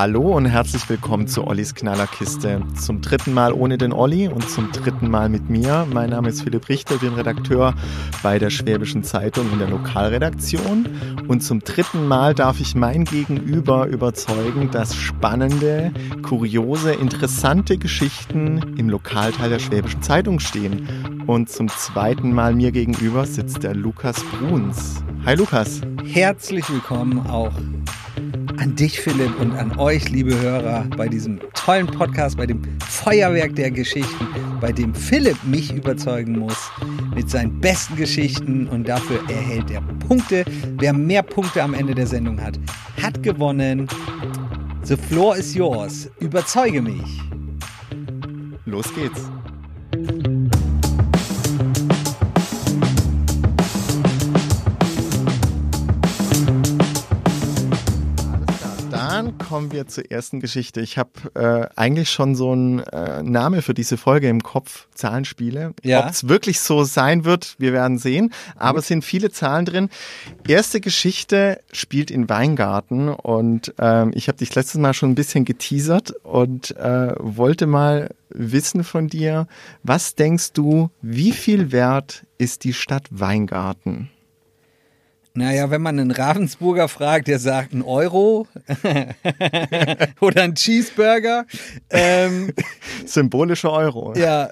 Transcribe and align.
Hallo 0.00 0.36
und 0.36 0.46
herzlich 0.46 0.88
willkommen 0.88 1.26
zu 1.26 1.44
Ollis 1.44 1.74
Knallerkiste. 1.74 2.62
Zum 2.76 3.00
dritten 3.00 3.34
Mal 3.34 3.52
ohne 3.52 3.78
den 3.78 3.92
Olli 3.92 4.28
und 4.28 4.48
zum 4.48 4.70
dritten 4.70 5.10
Mal 5.10 5.28
mit 5.28 5.50
mir. 5.50 5.88
Mein 5.92 6.10
Name 6.10 6.28
ist 6.28 6.42
Philipp 6.42 6.68
Richter, 6.68 6.98
bin 6.98 7.14
Redakteur 7.14 7.74
bei 8.22 8.38
der 8.38 8.50
Schwäbischen 8.50 9.02
Zeitung 9.02 9.50
in 9.52 9.58
der 9.58 9.66
Lokalredaktion. 9.66 10.86
Und 11.26 11.40
zum 11.40 11.58
dritten 11.58 12.06
Mal 12.06 12.32
darf 12.32 12.60
ich 12.60 12.76
mein 12.76 13.06
Gegenüber 13.06 13.88
überzeugen, 13.88 14.70
dass 14.70 14.94
spannende, 14.94 15.90
kuriose, 16.22 16.92
interessante 16.92 17.76
Geschichten 17.76 18.76
im 18.76 18.88
Lokalteil 18.88 19.50
der 19.50 19.58
Schwäbischen 19.58 20.02
Zeitung 20.02 20.38
stehen. 20.38 21.24
Und 21.26 21.50
zum 21.50 21.66
zweiten 21.66 22.32
Mal 22.32 22.54
mir 22.54 22.70
gegenüber 22.70 23.26
sitzt 23.26 23.64
der 23.64 23.74
Lukas 23.74 24.22
Bruns. 24.26 25.02
Hi 25.24 25.34
Lukas. 25.34 25.80
Herzlich 26.04 26.70
willkommen 26.70 27.26
auch 27.26 27.52
an 28.58 28.74
dich, 28.74 29.00
Philipp, 29.00 29.38
und 29.40 29.52
an 29.52 29.78
euch, 29.78 30.08
liebe 30.10 30.38
Hörer, 30.38 30.84
bei 30.96 31.08
diesem 31.08 31.38
tollen 31.54 31.86
Podcast, 31.86 32.36
bei 32.36 32.46
dem 32.46 32.60
Feuerwerk 32.80 33.54
der 33.54 33.70
Geschichten, 33.70 34.26
bei 34.60 34.72
dem 34.72 34.94
Philipp 34.94 35.36
mich 35.44 35.72
überzeugen 35.72 36.38
muss 36.38 36.70
mit 37.14 37.30
seinen 37.30 37.60
besten 37.60 37.96
Geschichten 37.96 38.66
und 38.68 38.88
dafür 38.88 39.20
erhält 39.28 39.70
er 39.70 39.80
Punkte. 40.06 40.44
Wer 40.78 40.92
mehr 40.92 41.22
Punkte 41.22 41.62
am 41.62 41.72
Ende 41.74 41.94
der 41.94 42.06
Sendung 42.06 42.40
hat, 42.40 42.58
hat 43.00 43.22
gewonnen. 43.22 43.86
The 44.82 44.96
floor 44.96 45.36
is 45.36 45.54
yours. 45.54 46.10
Überzeuge 46.18 46.82
mich. 46.82 47.20
Los 48.64 48.92
geht's. 48.94 49.37
Kommen 59.38 59.72
wir 59.72 59.86
zur 59.86 60.10
ersten 60.10 60.40
Geschichte. 60.40 60.80
Ich 60.80 60.98
habe 60.98 61.10
äh, 61.34 61.68
eigentlich 61.76 62.10
schon 62.10 62.34
so 62.34 62.52
einen 62.52 62.80
äh, 62.80 63.22
Name 63.22 63.62
für 63.62 63.74
diese 63.74 63.96
Folge 63.96 64.28
im 64.28 64.42
Kopf, 64.42 64.88
Zahlenspiele. 64.94 65.74
Ja. 65.82 66.04
Ob 66.04 66.10
es 66.10 66.28
wirklich 66.28 66.60
so 66.60 66.84
sein 66.84 67.24
wird, 67.24 67.56
wir 67.58 67.72
werden 67.72 67.98
sehen. 67.98 68.32
Aber 68.56 68.80
es 68.80 68.88
sind 68.88 69.04
viele 69.04 69.30
Zahlen 69.30 69.64
drin. 69.64 69.88
Erste 70.46 70.80
Geschichte 70.80 71.60
spielt 71.72 72.10
in 72.10 72.28
Weingarten 72.28 73.08
und 73.08 73.74
ähm, 73.78 74.10
ich 74.14 74.28
habe 74.28 74.38
dich 74.38 74.54
letztes 74.54 74.80
Mal 74.80 74.94
schon 74.94 75.10
ein 75.10 75.14
bisschen 75.14 75.44
geteasert 75.44 76.12
und 76.22 76.76
äh, 76.76 77.14
wollte 77.18 77.66
mal 77.66 78.10
wissen 78.30 78.84
von 78.84 79.08
dir, 79.08 79.46
was 79.82 80.14
denkst 80.14 80.52
du, 80.52 80.90
wie 81.00 81.32
viel 81.32 81.72
wert 81.72 82.26
ist 82.36 82.64
die 82.64 82.72
Stadt 82.74 83.06
Weingarten? 83.10 84.10
Naja, 85.38 85.70
wenn 85.70 85.82
man 85.82 86.00
einen 86.00 86.10
Ravensburger 86.10 86.88
fragt, 86.88 87.28
der 87.28 87.38
sagt 87.38 87.72
ein 87.72 87.82
Euro 87.82 88.48
oder 90.20 90.42
ein 90.42 90.56
Cheeseburger. 90.56 91.46
Ähm, 91.90 92.52
Symbolische 93.06 93.70
Euro. 93.70 94.14
ja, 94.16 94.50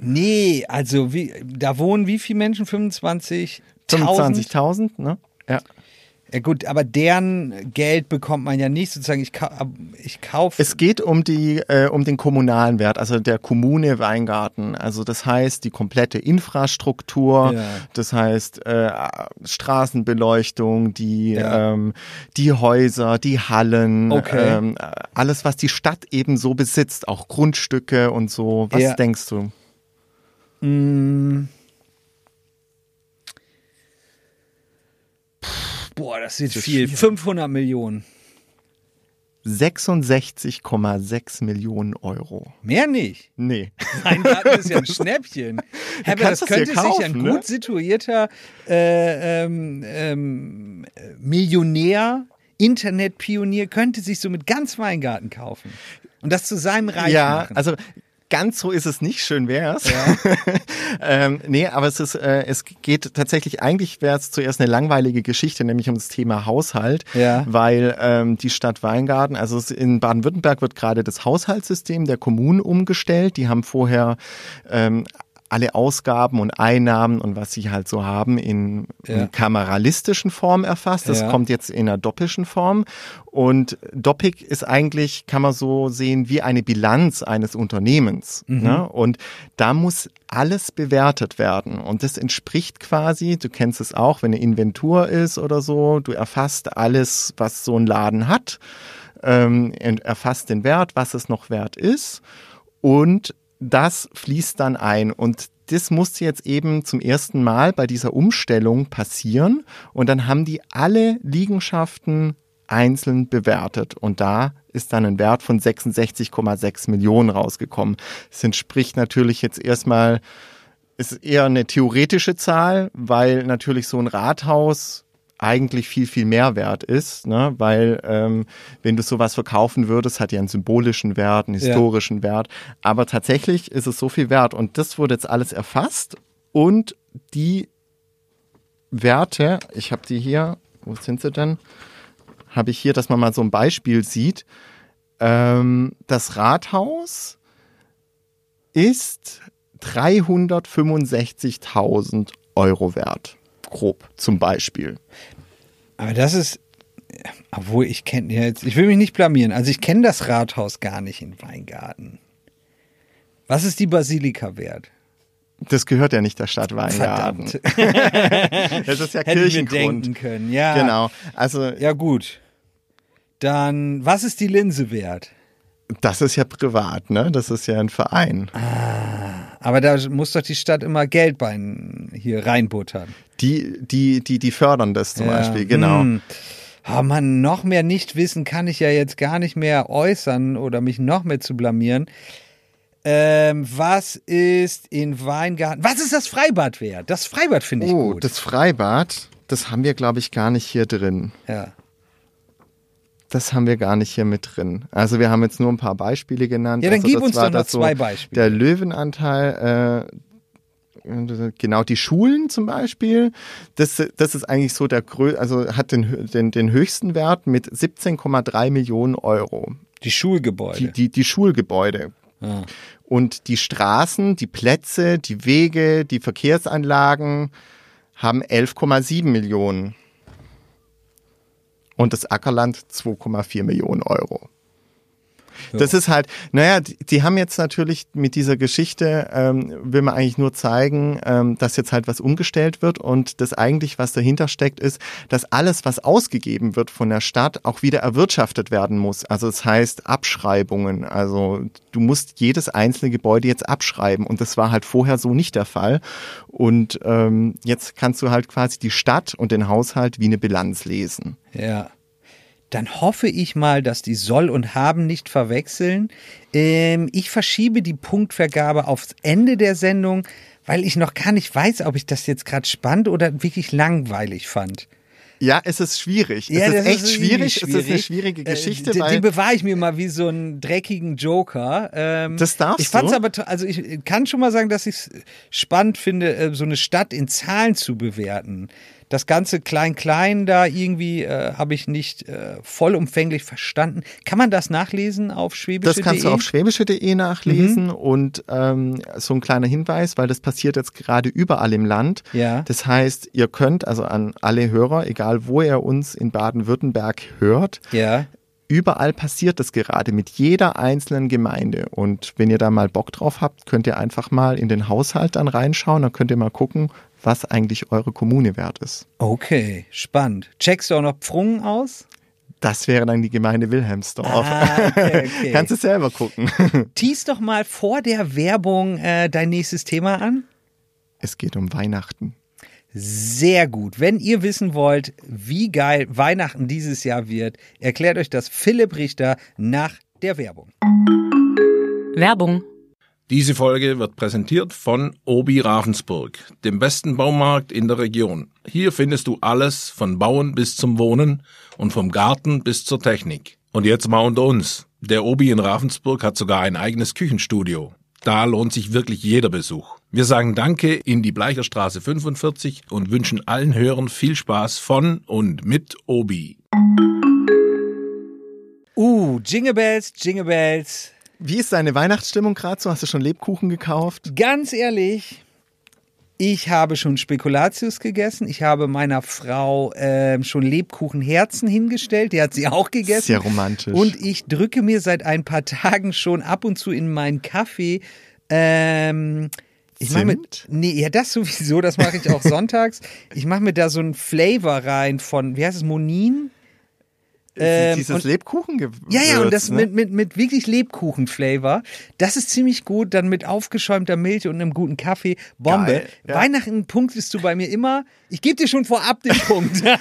nee, 0.00 0.64
also 0.66 1.12
wie, 1.12 1.34
da 1.44 1.76
wohnen 1.76 2.06
wie 2.06 2.18
viele 2.18 2.38
Menschen? 2.38 2.64
25? 2.64 3.62
25.000, 3.90 4.92
ne? 4.96 5.18
Ja. 5.46 5.60
Ja 6.32 6.40
gut, 6.40 6.64
aber 6.64 6.82
deren 6.82 7.72
Geld 7.74 8.08
bekommt 8.08 8.44
man 8.44 8.58
ja 8.58 8.70
nicht 8.70 8.90
sozusagen. 8.90 9.20
Ich, 9.20 9.32
ich 10.02 10.20
kaufe. 10.22 10.62
Es 10.62 10.78
geht 10.78 11.02
um 11.02 11.24
die, 11.24 11.58
äh, 11.68 11.88
um 11.88 12.04
den 12.04 12.16
kommunalen 12.16 12.78
Wert, 12.78 12.96
also 12.96 13.20
der 13.20 13.38
Kommune 13.38 13.98
Weingarten. 13.98 14.74
Also 14.74 15.04
das 15.04 15.26
heißt 15.26 15.62
die 15.64 15.70
komplette 15.70 16.18
Infrastruktur, 16.18 17.52
Ja. 17.52 17.60
das 17.92 18.14
heißt 18.14 18.64
äh, 18.64 18.90
Straßenbeleuchtung, 19.44 20.94
die 20.94 21.32
Ja. 21.34 21.72
ähm, 21.74 21.92
die 22.38 22.52
Häuser, 22.52 23.18
die 23.18 23.38
Hallen, 23.38 24.10
Okay. 24.10 24.56
ähm, 24.56 24.74
alles 25.12 25.44
was 25.44 25.56
die 25.56 25.68
Stadt 25.68 26.06
eben 26.12 26.38
so 26.38 26.54
besitzt, 26.54 27.08
auch 27.08 27.28
Grundstücke 27.28 28.10
und 28.10 28.30
so. 28.30 28.68
Was 28.70 28.80
Ja. 28.80 28.94
denkst 28.94 29.26
du? 29.28 29.50
Mm. 30.66 31.48
Boah, 35.94 36.20
das 36.20 36.40
ist 36.40 36.56
ist 36.56 36.64
viel. 36.64 36.88
schwierig. 36.88 36.98
500 36.98 37.48
Millionen. 37.48 38.04
66,6 39.44 41.44
Millionen 41.44 41.94
Euro. 41.96 42.52
Mehr 42.62 42.86
nicht. 42.86 43.30
Nee. 43.36 43.72
Weingarten 44.04 44.60
ist 44.60 44.70
ja 44.70 44.78
ein 44.78 44.86
Schnäppchen. 44.86 45.60
Aber 46.06 46.30
das 46.30 46.40
könnte 46.40 46.66
sich 46.66 46.78
ein 46.78 46.84
kaufen, 46.84 47.22
ne? 47.22 47.30
gut 47.30 47.44
situierter 47.44 48.28
äh, 48.68 49.44
ähm, 49.44 49.82
ähm, 49.84 50.86
äh, 50.94 51.14
Millionär, 51.18 52.26
Internetpionier, 52.58 53.66
könnte 53.66 54.00
sich 54.00 54.20
so 54.20 54.30
mit 54.30 54.46
ganz 54.46 54.78
Weingarten 54.78 55.30
kaufen. 55.30 55.72
Und 56.20 56.32
das 56.32 56.44
zu 56.44 56.56
seinem 56.56 56.88
Reich 56.88 57.12
ja, 57.12 57.42
machen. 57.42 57.56
also 57.56 57.74
ganz 58.32 58.58
so 58.58 58.70
ist 58.70 58.86
es 58.86 59.02
nicht, 59.02 59.20
schön 59.20 59.46
wär's. 59.46 59.84
ähm, 61.02 61.40
nee, 61.46 61.66
aber 61.66 61.86
es 61.86 62.00
ist, 62.00 62.14
äh, 62.14 62.44
es 62.46 62.64
geht 62.64 63.12
tatsächlich, 63.12 63.62
eigentlich 63.62 64.00
wäre 64.00 64.16
es 64.16 64.30
zuerst 64.30 64.58
eine 64.58 64.70
langweilige 64.70 65.20
Geschichte, 65.22 65.64
nämlich 65.64 65.90
um 65.90 65.96
das 65.96 66.08
Thema 66.08 66.46
Haushalt, 66.46 67.04
Ja. 67.12 67.44
weil 67.46 67.94
ähm, 68.00 68.38
die 68.38 68.48
Stadt 68.48 68.82
Weingarten, 68.82 69.36
also 69.36 69.60
in 69.74 70.00
Baden-Württemberg 70.00 70.62
wird 70.62 70.74
gerade 70.74 71.04
das 71.04 71.26
Haushaltssystem 71.26 72.06
der 72.06 72.16
Kommunen 72.16 72.60
umgestellt. 72.62 73.36
Die 73.36 73.48
haben 73.48 73.62
vorher 73.62 74.16
ähm, 74.70 75.04
alle 75.52 75.74
Ausgaben 75.74 76.40
und 76.40 76.58
Einnahmen 76.58 77.20
und 77.20 77.36
was 77.36 77.52
sie 77.52 77.70
halt 77.70 77.86
so 77.86 78.04
haben 78.04 78.38
in, 78.38 78.86
Ja. 79.06 79.14
in 79.24 79.30
kameralistischen 79.30 80.30
Form 80.30 80.64
erfasst. 80.64 81.08
Das 81.08 81.20
Ja. 81.20 81.30
kommt 81.30 81.48
jetzt 81.50 81.70
in 81.70 81.88
einer 81.88 81.98
doppischen 81.98 82.44
Form. 82.46 82.84
Und 83.26 83.78
Doppik 83.92 84.42
ist 84.42 84.66
eigentlich, 84.66 85.26
kann 85.26 85.42
man 85.42 85.52
so 85.52 85.88
sehen, 85.88 86.28
wie 86.28 86.42
eine 86.42 86.62
Bilanz 86.62 87.22
eines 87.22 87.54
Unternehmens. 87.54 88.44
Ne? 88.46 88.88
Und 88.88 89.18
da 89.56 89.72
muss 89.74 90.10
alles 90.28 90.72
bewertet 90.72 91.38
werden. 91.38 91.78
Und 91.78 92.02
das 92.02 92.16
entspricht 92.18 92.80
quasi, 92.80 93.36
du 93.38 93.48
kennst 93.48 93.80
es 93.80 93.92
auch, 93.94 94.22
wenn 94.22 94.32
eine 94.32 94.42
Inventur 94.42 95.08
ist 95.08 95.38
oder 95.38 95.60
so, 95.62 96.00
du 96.00 96.12
erfasst 96.12 96.76
alles, 96.76 97.34
was 97.36 97.64
so 97.64 97.78
ein 97.78 97.86
Laden 97.86 98.26
hat, 98.28 98.58
ähm, 99.22 99.72
erfasst 100.02 100.48
den 100.50 100.64
Wert, 100.64 100.92
was 100.96 101.14
es 101.14 101.28
noch 101.28 101.48
wert 101.50 101.76
ist. 101.76 102.22
Und 102.80 103.34
das 103.62 104.08
fließt 104.14 104.58
dann 104.60 104.76
ein. 104.76 105.12
Und 105.12 105.46
das 105.66 105.90
musste 105.90 106.24
jetzt 106.24 106.46
eben 106.46 106.84
zum 106.84 107.00
ersten 107.00 107.42
Mal 107.42 107.72
bei 107.72 107.86
dieser 107.86 108.12
Umstellung 108.12 108.86
passieren. 108.86 109.64
Und 109.92 110.08
dann 110.08 110.26
haben 110.26 110.44
die 110.44 110.60
alle 110.70 111.18
Liegenschaften 111.22 112.36
einzeln 112.66 113.28
bewertet. 113.28 113.94
Und 113.94 114.20
da 114.20 114.54
ist 114.72 114.92
dann 114.92 115.04
ein 115.04 115.18
Wert 115.18 115.42
von 115.42 115.60
66,6 115.60 116.90
Millionen 116.90 117.30
rausgekommen. 117.30 117.96
Das 118.30 118.42
entspricht 118.44 118.96
natürlich 118.96 119.42
jetzt 119.42 119.62
erstmal, 119.62 120.20
ist 120.96 121.24
eher 121.24 121.44
eine 121.44 121.66
theoretische 121.66 122.34
Zahl, 122.34 122.90
weil 122.94 123.44
natürlich 123.44 123.88
so 123.88 123.98
ein 123.98 124.06
Rathaus 124.06 125.01
eigentlich 125.42 125.88
viel, 125.88 126.06
viel 126.06 126.24
mehr 126.24 126.54
wert 126.54 126.84
ist, 126.84 127.26
ne? 127.26 127.54
weil 127.58 128.00
ähm, 128.04 128.46
wenn 128.82 128.96
du 128.96 129.02
sowas 129.02 129.34
verkaufen 129.34 129.88
würdest, 129.88 130.20
hat 130.20 130.30
ja 130.30 130.38
einen 130.38 130.46
symbolischen 130.48 131.16
Wert, 131.16 131.48
einen 131.48 131.58
historischen 131.58 132.22
Wert, 132.22 132.46
aber 132.80 133.06
tatsächlich 133.06 133.72
ist 133.72 133.86
es 133.86 133.98
so 133.98 134.08
viel 134.08 134.30
wert 134.30 134.54
und 134.54 134.78
das 134.78 134.98
wurde 134.98 135.14
jetzt 135.14 135.28
alles 135.28 135.52
erfasst 135.52 136.16
und 136.52 136.96
die 137.34 137.68
Werte, 138.92 139.58
ich 139.74 139.90
habe 139.90 140.06
die 140.06 140.20
hier, 140.20 140.58
wo 140.84 140.94
sind 140.94 141.20
sie 141.20 141.32
denn? 141.32 141.58
Habe 142.48 142.70
ich 142.70 142.78
hier, 142.78 142.92
dass 142.92 143.08
man 143.08 143.18
mal 143.18 143.32
so 143.32 143.40
ein 143.40 143.50
Beispiel 143.50 144.04
sieht. 144.04 144.44
Ähm, 145.18 145.96
das 146.06 146.36
Rathaus 146.36 147.38
ist 148.74 149.40
365.000 149.80 152.30
Euro 152.54 152.94
wert, 152.94 153.38
grob 153.72 154.08
zum 154.16 154.38
Beispiel. 154.38 154.98
Aber 155.96 156.14
das 156.14 156.34
ist, 156.34 156.60
obwohl 157.50 157.86
ich 157.86 158.04
kenne 158.04 158.32
ja 158.32 158.42
jetzt, 158.42 158.64
ich 158.64 158.76
will 158.76 158.86
mich 158.86 158.96
nicht 158.96 159.12
blamieren. 159.14 159.52
Also 159.52 159.70
ich 159.70 159.80
kenne 159.80 160.02
das 160.02 160.28
Rathaus 160.28 160.80
gar 160.80 161.00
nicht 161.00 161.22
in 161.22 161.40
Weingarten. 161.42 162.18
Was 163.48 163.64
ist 163.64 163.80
die 163.80 163.86
Basilika 163.86 164.56
wert? 164.56 164.90
Das 165.68 165.86
gehört 165.86 166.12
ja 166.12 166.20
nicht 166.20 166.38
der 166.38 166.46
Stadt 166.46 166.74
Weingarten. 166.74 167.46
Verdammt. 167.48 168.86
Das 168.86 169.00
ist 169.00 169.14
ja 169.14 169.20
Hätte 169.24 169.44
ich 169.44 169.54
mir 169.54 169.64
Kirchengrund. 169.64 170.06
denken 170.06 170.14
können. 170.14 170.52
Ja. 170.52 170.74
Genau. 170.74 171.10
Also 171.34 171.68
Ja, 171.70 171.92
gut. 171.92 172.40
Dann, 173.38 174.04
was 174.04 174.24
ist 174.24 174.40
die 174.40 174.46
Linse 174.46 174.90
wert? 174.90 175.30
das 176.00 176.22
ist 176.22 176.36
ja 176.36 176.44
privat, 176.44 177.10
ne? 177.10 177.30
Das 177.30 177.50
ist 177.50 177.66
ja 177.66 177.78
ein 177.78 177.88
Verein. 177.90 178.50
Aber 179.60 179.80
da 179.80 179.96
muss 180.08 180.32
doch 180.32 180.42
die 180.42 180.54
Stadt 180.54 180.82
immer 180.82 181.06
Geld 181.06 181.38
bei 181.38 181.58
hier 182.14 182.46
reinbuttern. 182.46 183.14
Die, 183.42 183.78
die, 183.80 184.22
die, 184.24 184.38
die 184.38 184.50
fördern 184.50 184.94
das 184.94 185.14
zum 185.14 185.26
Ja. 185.26 185.38
Beispiel, 185.38 185.66
genau. 185.66 186.00
Hm. 186.00 186.20
Oh 186.88 187.02
man, 187.02 187.40
noch 187.40 187.62
mehr 187.64 187.82
Nichtwissen 187.82 188.44
kann 188.44 188.66
ich 188.66 188.80
ja 188.80 188.88
jetzt 188.90 189.16
gar 189.16 189.38
nicht 189.38 189.54
mehr 189.56 189.88
äußern 189.90 190.56
oder 190.56 190.80
mich 190.80 190.98
noch 190.98 191.22
mehr 191.24 191.38
zu 191.40 191.56
blamieren. 191.56 192.06
Ähm, 193.04 193.66
was 193.76 194.14
ist 194.16 194.86
in 194.90 195.24
Weingarten? 195.24 195.82
Was 195.82 196.00
ist 196.00 196.12
das 196.12 196.28
Freibad 196.28 196.80
wert? 196.80 197.10
Das 197.10 197.26
Freibad 197.26 197.64
finde 197.64 197.86
ich 197.86 197.92
Oh, 197.92 198.12
gut. 198.14 198.24
das 198.24 198.38
Freibad, 198.38 199.28
das 199.48 199.70
haben 199.70 199.82
wir, 199.84 199.94
glaube 199.94 200.20
ich, 200.20 200.30
gar 200.30 200.50
nicht 200.50 200.66
hier 200.66 200.86
drin. 200.86 201.32
ja. 201.48 201.72
Das 203.28 203.54
haben 203.54 203.66
wir 203.66 203.78
gar 203.78 203.96
nicht 203.96 204.10
hier 204.10 204.26
mit 204.26 204.46
drin. 204.56 204.84
Also 204.90 205.18
wir 205.18 205.30
haben 205.30 205.42
jetzt 205.42 205.58
nur 205.58 205.72
ein 205.72 205.78
paar 205.78 205.94
Beispiele 205.94 206.48
genannt. 206.48 206.84
Ja, 206.84 206.90
dann 206.90 206.98
also 207.00 207.08
gib 207.08 207.22
uns 207.22 207.34
doch 207.34 207.48
noch 207.50 207.64
zwei 207.64 207.94
Beispiele. 207.94 208.38
Der 208.42 208.50
Löwenanteil, 208.50 210.06
äh, 210.10 210.16
genau 211.04 211.84
die 211.84 211.96
Schulen 211.96 212.48
zum 212.48 212.66
Beispiel, 212.66 213.32
das, 213.74 214.02
das 214.16 214.34
ist 214.34 214.44
eigentlich 214.44 214.72
so 214.74 214.86
der 214.86 215.02
grö 215.02 215.36
also 215.36 215.74
hat 215.76 215.92
den, 215.92 216.26
den, 216.32 216.50
den 216.50 216.70
höchsten 216.70 217.14
Wert 217.14 217.46
mit 217.46 217.68
17,3 217.68 218.70
Millionen 218.70 219.14
Euro. 219.14 219.74
Die 220.04 220.10
Schulgebäude. 220.10 220.78
Die, 220.78 220.92
die, 220.92 221.08
die 221.10 221.24
Schulgebäude. 221.24 222.12
Ah. 222.40 222.62
Und 223.04 223.48
die 223.48 223.56
Straßen, 223.56 224.36
die 224.36 224.46
Plätze, 224.46 225.18
die 225.18 225.44
Wege, 225.44 226.04
die 226.04 226.20
Verkehrsanlagen 226.20 227.50
haben 228.14 228.42
11,7 228.42 229.24
Millionen. 229.24 229.94
Und 231.96 232.12
das 232.12 232.26
Ackerland 232.26 232.76
2,4 232.90 233.62
Millionen 233.64 234.02
Euro. 234.02 234.48
Das 235.72 235.94
ist 235.94 236.08
halt, 236.08 236.26
naja, 236.52 236.80
die, 236.80 236.96
die 236.96 237.22
haben 237.22 237.38
jetzt 237.38 237.58
natürlich 237.58 238.06
mit 238.14 238.34
dieser 238.34 238.56
Geschichte, 238.56 239.28
ähm, 239.32 239.74
will 239.82 240.02
man 240.02 240.14
eigentlich 240.14 240.38
nur 240.38 240.52
zeigen, 240.52 241.20
ähm, 241.24 241.56
dass 241.58 241.76
jetzt 241.76 241.92
halt 241.92 242.08
was 242.08 242.20
umgestellt 242.20 242.82
wird 242.82 242.98
und 242.98 243.40
das 243.40 243.52
eigentlich, 243.52 243.98
was 243.98 244.12
dahinter 244.12 244.48
steckt, 244.48 244.80
ist, 244.80 245.00
dass 245.28 245.44
alles, 245.44 245.84
was 245.84 245.98
ausgegeben 245.98 246.76
wird 246.76 246.90
von 246.90 247.08
der 247.08 247.20
Stadt, 247.20 247.64
auch 247.64 247.82
wieder 247.82 248.00
erwirtschaftet 248.00 248.70
werden 248.70 248.98
muss. 248.98 249.24
Also 249.24 249.46
das 249.46 249.64
heißt 249.64 250.06
Abschreibungen. 250.06 251.04
Also 251.04 251.60
du 251.92 252.00
musst 252.00 252.40
jedes 252.40 252.68
einzelne 252.68 253.10
Gebäude 253.10 253.48
jetzt 253.48 253.68
abschreiben 253.68 254.26
und 254.26 254.40
das 254.40 254.56
war 254.56 254.70
halt 254.70 254.84
vorher 254.84 255.18
so 255.18 255.34
nicht 255.34 255.54
der 255.54 255.64
Fall. 255.64 256.00
Und 256.48 257.00
ähm, 257.04 257.54
jetzt 257.64 257.96
kannst 257.96 258.20
du 258.22 258.30
halt 258.30 258.48
quasi 258.48 258.78
die 258.78 258.90
Stadt 258.90 259.34
und 259.34 259.52
den 259.52 259.68
Haushalt 259.68 260.18
wie 260.18 260.26
eine 260.26 260.38
Bilanz 260.38 260.84
lesen. 260.84 261.36
Ja. 261.52 261.90
Dann 262.72 263.00
hoffe 263.02 263.28
ich 263.28 263.54
mal, 263.54 263.82
dass 263.82 264.00
die 264.00 264.14
soll 264.14 264.48
und 264.48 264.74
haben 264.74 265.06
nicht 265.06 265.28
verwechseln. 265.28 266.08
Ähm, 266.54 267.08
ich 267.12 267.30
verschiebe 267.30 267.82
die 267.82 267.92
Punktvergabe 267.94 268.88
aufs 268.88 269.14
Ende 269.22 269.56
der 269.58 269.74
Sendung, 269.74 270.26
weil 270.64 270.84
ich 270.84 270.96
noch 270.96 271.12
gar 271.12 271.32
nicht 271.32 271.54
weiß, 271.54 271.82
ob 271.82 271.96
ich 271.96 272.06
das 272.06 272.26
jetzt 272.26 272.44
gerade 272.46 272.66
spannend 272.66 273.08
oder 273.08 273.42
wirklich 273.42 273.72
langweilig 273.72 274.48
fand. 274.48 274.88
Ja, 275.38 275.60
es 275.64 275.80
ist 275.80 276.00
schwierig. 276.00 276.48
es 276.50 276.56
ist 276.56 276.72
das 276.72 276.86
echt 276.86 277.00
irgendwie 277.00 277.50
schwierig. 277.50 277.62
Es 277.62 277.68
ist 277.74 277.88
eine 277.90 277.98
schwierige 277.98 278.42
Äh, 278.42 278.44
Geschichte, 278.44 278.92
den, 278.92 279.02
weil 279.02 279.10
den 279.10 279.22
bewahre 279.22 279.54
ich 279.54 279.64
mir 279.64 279.74
mal 279.76 279.96
wie 279.96 280.06
so 280.06 280.28
einen 280.28 280.60
dreckigen 280.60 281.16
Joker. 281.16 281.90
Ähm, 281.92 282.36
Das 282.36 282.56
darfst 282.56 282.78
Ich 282.80 282.88
fand's 282.88 283.10
du. 283.10 283.16
aber, 283.16 283.30
also 283.48 283.66
ich 283.66 284.04
kann 284.04 284.26
schon 284.26 284.38
mal 284.40 284.52
sagen, 284.52 284.68
dass 284.68 284.86
ich 284.86 284.94
es 284.94 285.10
spannend 285.50 285.98
finde, 285.98 286.36
äh, 286.36 286.54
so 286.54 286.62
eine 286.64 286.76
Stadt 286.76 287.12
in 287.12 287.26
Zahlen 287.26 287.74
zu 287.74 287.96
bewerten. 287.98 288.68
Das 289.12 289.26
ganze 289.26 289.60
Klein-Klein 289.60 290.46
da 290.46 290.64
irgendwie 290.64 291.24
äh, 291.24 291.52
habe 291.54 291.74
ich 291.74 291.86
nicht 291.86 292.28
äh, 292.28 292.56
vollumfänglich 292.62 293.44
verstanden. 293.44 294.02
Kann 294.24 294.38
man 294.38 294.50
das 294.50 294.70
nachlesen 294.70 295.30
auf 295.30 295.54
schwäbische.de? 295.54 296.02
Das 296.02 296.04
kannst 296.04 296.24
du 296.24 296.30
auf 296.30 296.40
schwäbische.de 296.40 297.14
nachlesen 297.14 297.90
und 297.90 298.42
ähm, 298.48 299.02
so 299.16 299.34
ein 299.34 299.40
kleiner 299.42 299.66
Hinweis, 299.66 300.16
weil 300.16 300.28
das 300.28 300.40
passiert 300.40 300.76
jetzt 300.76 300.94
gerade 300.94 301.28
überall 301.28 301.74
im 301.74 301.84
Land. 301.84 302.22
Ja. 302.32 302.62
Das 302.62 302.86
heißt, 302.86 303.28
ihr 303.34 303.48
könnt 303.48 303.86
also 303.86 304.04
an 304.04 304.32
alle 304.40 304.70
Hörer, 304.70 305.06
egal 305.06 305.46
wo 305.46 305.60
ihr 305.60 305.82
uns 305.82 306.14
in 306.14 306.30
Baden-Württemberg 306.30 307.22
hört, 307.38 307.80
Ja. 307.92 308.24
Überall 308.72 309.12
passiert 309.12 309.60
das 309.60 309.72
gerade 309.72 310.12
mit 310.12 310.30
jeder 310.30 310.78
einzelnen 310.78 311.28
Gemeinde. 311.28 311.86
Und 311.90 312.32
wenn 312.38 312.48
ihr 312.48 312.56
da 312.56 312.70
mal 312.70 312.88
Bock 312.88 313.12
drauf 313.12 313.42
habt, 313.42 313.66
könnt 313.66 313.86
ihr 313.86 313.98
einfach 313.98 314.30
mal 314.30 314.58
in 314.58 314.68
den 314.68 314.88
Haushalt 314.88 315.36
dann 315.36 315.46
reinschauen, 315.46 316.02
dann 316.02 316.12
könnt 316.12 316.30
ihr 316.30 316.38
mal 316.38 316.50
gucken, 316.50 316.90
was 317.22 317.44
eigentlich 317.44 317.92
eure 317.92 318.12
Kommune 318.12 318.56
wert 318.56 318.78
ist. 318.78 319.06
Okay, 319.18 319.84
spannend. 319.90 320.50
Checkst 320.58 320.90
du 320.90 320.94
auch 320.94 321.02
noch 321.02 321.18
Pfrungen 321.18 321.62
aus? 321.62 322.06
Das 322.60 322.88
wäre 322.88 323.04
dann 323.04 323.22
die 323.22 323.30
Gemeinde 323.30 323.70
Wilhelmsdorf. 323.70 324.46
Ah, 324.48 324.86
okay, 324.86 325.28
okay. 325.28 325.50
Kannst 325.52 325.72
du 325.72 325.76
selber 325.76 326.10
gucken. 326.10 326.50
Tease 326.94 327.26
doch 327.26 327.40
mal 327.40 327.64
vor 327.64 328.00
der 328.00 328.36
Werbung 328.36 328.98
äh, 328.98 329.28
dein 329.28 329.50
nächstes 329.50 329.84
Thema 329.84 330.22
an. 330.22 330.44
Es 331.18 331.36
geht 331.36 331.56
um 331.56 331.72
Weihnachten. 331.72 332.34
Sehr 332.94 333.68
gut. 333.68 334.00
Wenn 334.00 334.18
ihr 334.18 334.42
wissen 334.42 334.74
wollt, 334.74 335.14
wie 335.26 335.70
geil 335.70 336.06
Weihnachten 336.10 336.68
dieses 336.68 337.04
Jahr 337.04 337.28
wird, 337.28 337.56
erklärt 337.80 338.18
euch 338.18 338.28
das 338.28 338.48
Philipp 338.48 338.96
Richter 338.96 339.36
nach 339.56 339.94
der 340.20 340.36
Werbung. 340.36 340.68
Werbung. 342.14 342.62
Diese 343.30 343.54
Folge 343.54 343.98
wird 343.98 344.16
präsentiert 344.16 344.74
von 344.74 345.16
Obi 345.24 345.60
Ravensburg, 345.60 346.38
dem 346.64 346.78
besten 346.78 347.16
Baumarkt 347.16 347.72
in 347.72 347.88
der 347.88 347.96
Region. 347.96 348.50
Hier 348.66 348.92
findest 348.92 349.26
du 349.26 349.38
alles 349.40 349.88
von 349.88 350.18
Bauen 350.18 350.54
bis 350.54 350.76
zum 350.76 350.98
Wohnen 350.98 351.42
und 351.78 351.94
vom 351.94 352.10
Garten 352.10 352.62
bis 352.62 352.84
zur 352.84 353.00
Technik. 353.00 353.56
Und 353.72 353.86
jetzt 353.86 354.06
mal 354.08 354.20
unter 354.20 354.42
uns. 354.42 354.86
Der 355.00 355.24
Obi 355.24 355.50
in 355.50 355.60
Ravensburg 355.60 356.22
hat 356.22 356.36
sogar 356.36 356.60
ein 356.60 356.76
eigenes 356.76 357.14
Küchenstudio. 357.14 357.94
Da 358.22 358.44
lohnt 358.44 358.74
sich 358.74 358.92
wirklich 358.92 359.22
jeder 359.22 359.48
Besuch. 359.48 359.96
Wir 360.14 360.26
sagen 360.26 360.54
Danke 360.54 360.92
in 360.92 361.22
die 361.22 361.32
Bleicherstraße 361.32 362.02
45 362.02 362.82
und 362.90 363.10
wünschen 363.10 363.48
allen 363.48 363.72
Hörern 363.72 364.10
viel 364.10 364.36
Spaß 364.36 364.76
von 364.76 365.22
und 365.24 365.64
mit 365.64 365.94
Obi. 366.04 366.58
Uh, 368.94 369.40
Jingle 369.42 369.72
Bells, 369.72 370.12
Jingle 370.14 370.44
Bells. 370.44 371.12
Wie 371.38 371.56
ist 371.56 371.72
deine 371.72 371.94
Weihnachtsstimmung 371.94 372.52
gerade 372.52 372.82
so? 372.82 372.90
Hast 372.90 373.02
du 373.02 373.06
schon 373.06 373.22
Lebkuchen 373.22 373.70
gekauft? 373.70 374.36
Ganz 374.36 374.74
ehrlich, 374.74 375.42
ich 376.36 376.68
habe 376.68 376.96
schon 376.96 377.16
Spekulatius 377.16 377.98
gegessen. 377.98 378.46
Ich 378.46 378.62
habe 378.62 378.88
meiner 378.88 379.22
Frau 379.22 379.94
ähm, 379.96 380.44
schon 380.44 380.60
Lebkuchenherzen 380.60 381.68
hingestellt. 381.68 382.34
Die 382.34 382.42
hat 382.42 382.52
sie 382.52 382.68
auch 382.68 382.90
gegessen. 382.90 383.28
Sehr 383.28 383.38
romantisch. 383.38 383.94
Und 383.94 384.14
ich 384.16 384.44
drücke 384.44 384.82
mir 384.82 385.00
seit 385.00 385.24
ein 385.24 385.44
paar 385.44 385.64
Tagen 385.64 386.12
schon 386.12 386.42
ab 386.42 386.66
und 386.66 386.78
zu 386.78 386.90
in 386.90 387.10
meinen 387.10 387.40
Kaffee. 387.40 388.02
Ähm, 388.50 389.48
ich 390.02 390.10
mache 390.10 390.24
mit, 390.24 390.54
Zimt? 390.54 390.66
nee, 390.68 390.92
ja, 390.92 391.08
das 391.08 391.32
sowieso, 391.32 391.80
das 391.80 391.96
mache 391.98 392.16
ich 392.16 392.30
auch 392.30 392.42
sonntags. 392.42 393.00
Ich 393.34 393.46
mache 393.46 393.60
mir 393.60 393.72
da 393.72 393.88
so 393.88 394.00
ein 394.00 394.14
Flavor 394.14 394.78
rein 394.78 395.18
von, 395.18 395.56
wie 395.56 395.64
heißt 395.64 395.76
es, 395.76 395.84
Monin? 395.84 396.50
Ähm, 397.56 397.96
Dieses 397.96 398.14
und- 398.16 398.24
Lebkuchengewürz. 398.24 399.02
Ja, 399.10 399.22
ja, 399.22 399.40
und 399.40 399.52
das 399.52 399.68
ne? 399.68 399.76
mit, 399.76 399.92
mit, 399.92 400.10
mit 400.10 400.36
wirklich 400.36 400.66
Lebkuchen-Flavor. 400.66 401.82
Das 402.18 402.36
ist 402.36 402.50
ziemlich 402.50 402.84
gut, 402.84 403.12
dann 403.14 403.28
mit 403.28 403.44
aufgeschäumter 403.46 404.16
Milch 404.16 404.48
und 404.48 404.54
einem 404.54 404.72
guten 404.72 404.96
Kaffee. 404.96 405.36
Bombe. 405.58 405.92
Geil, 405.92 406.08
ja. 406.26 406.34
Weihnachten 406.34 406.86
punktest 406.86 407.34
du 407.34 407.40
bei 407.40 407.54
mir 407.54 407.68
immer. 407.68 408.04
Ich 408.30 408.40
gebe 408.40 408.56
dir 408.56 408.68
schon 408.68 408.84
vorab 408.84 409.22
den 409.22 409.38
Punkt. 409.38 409.82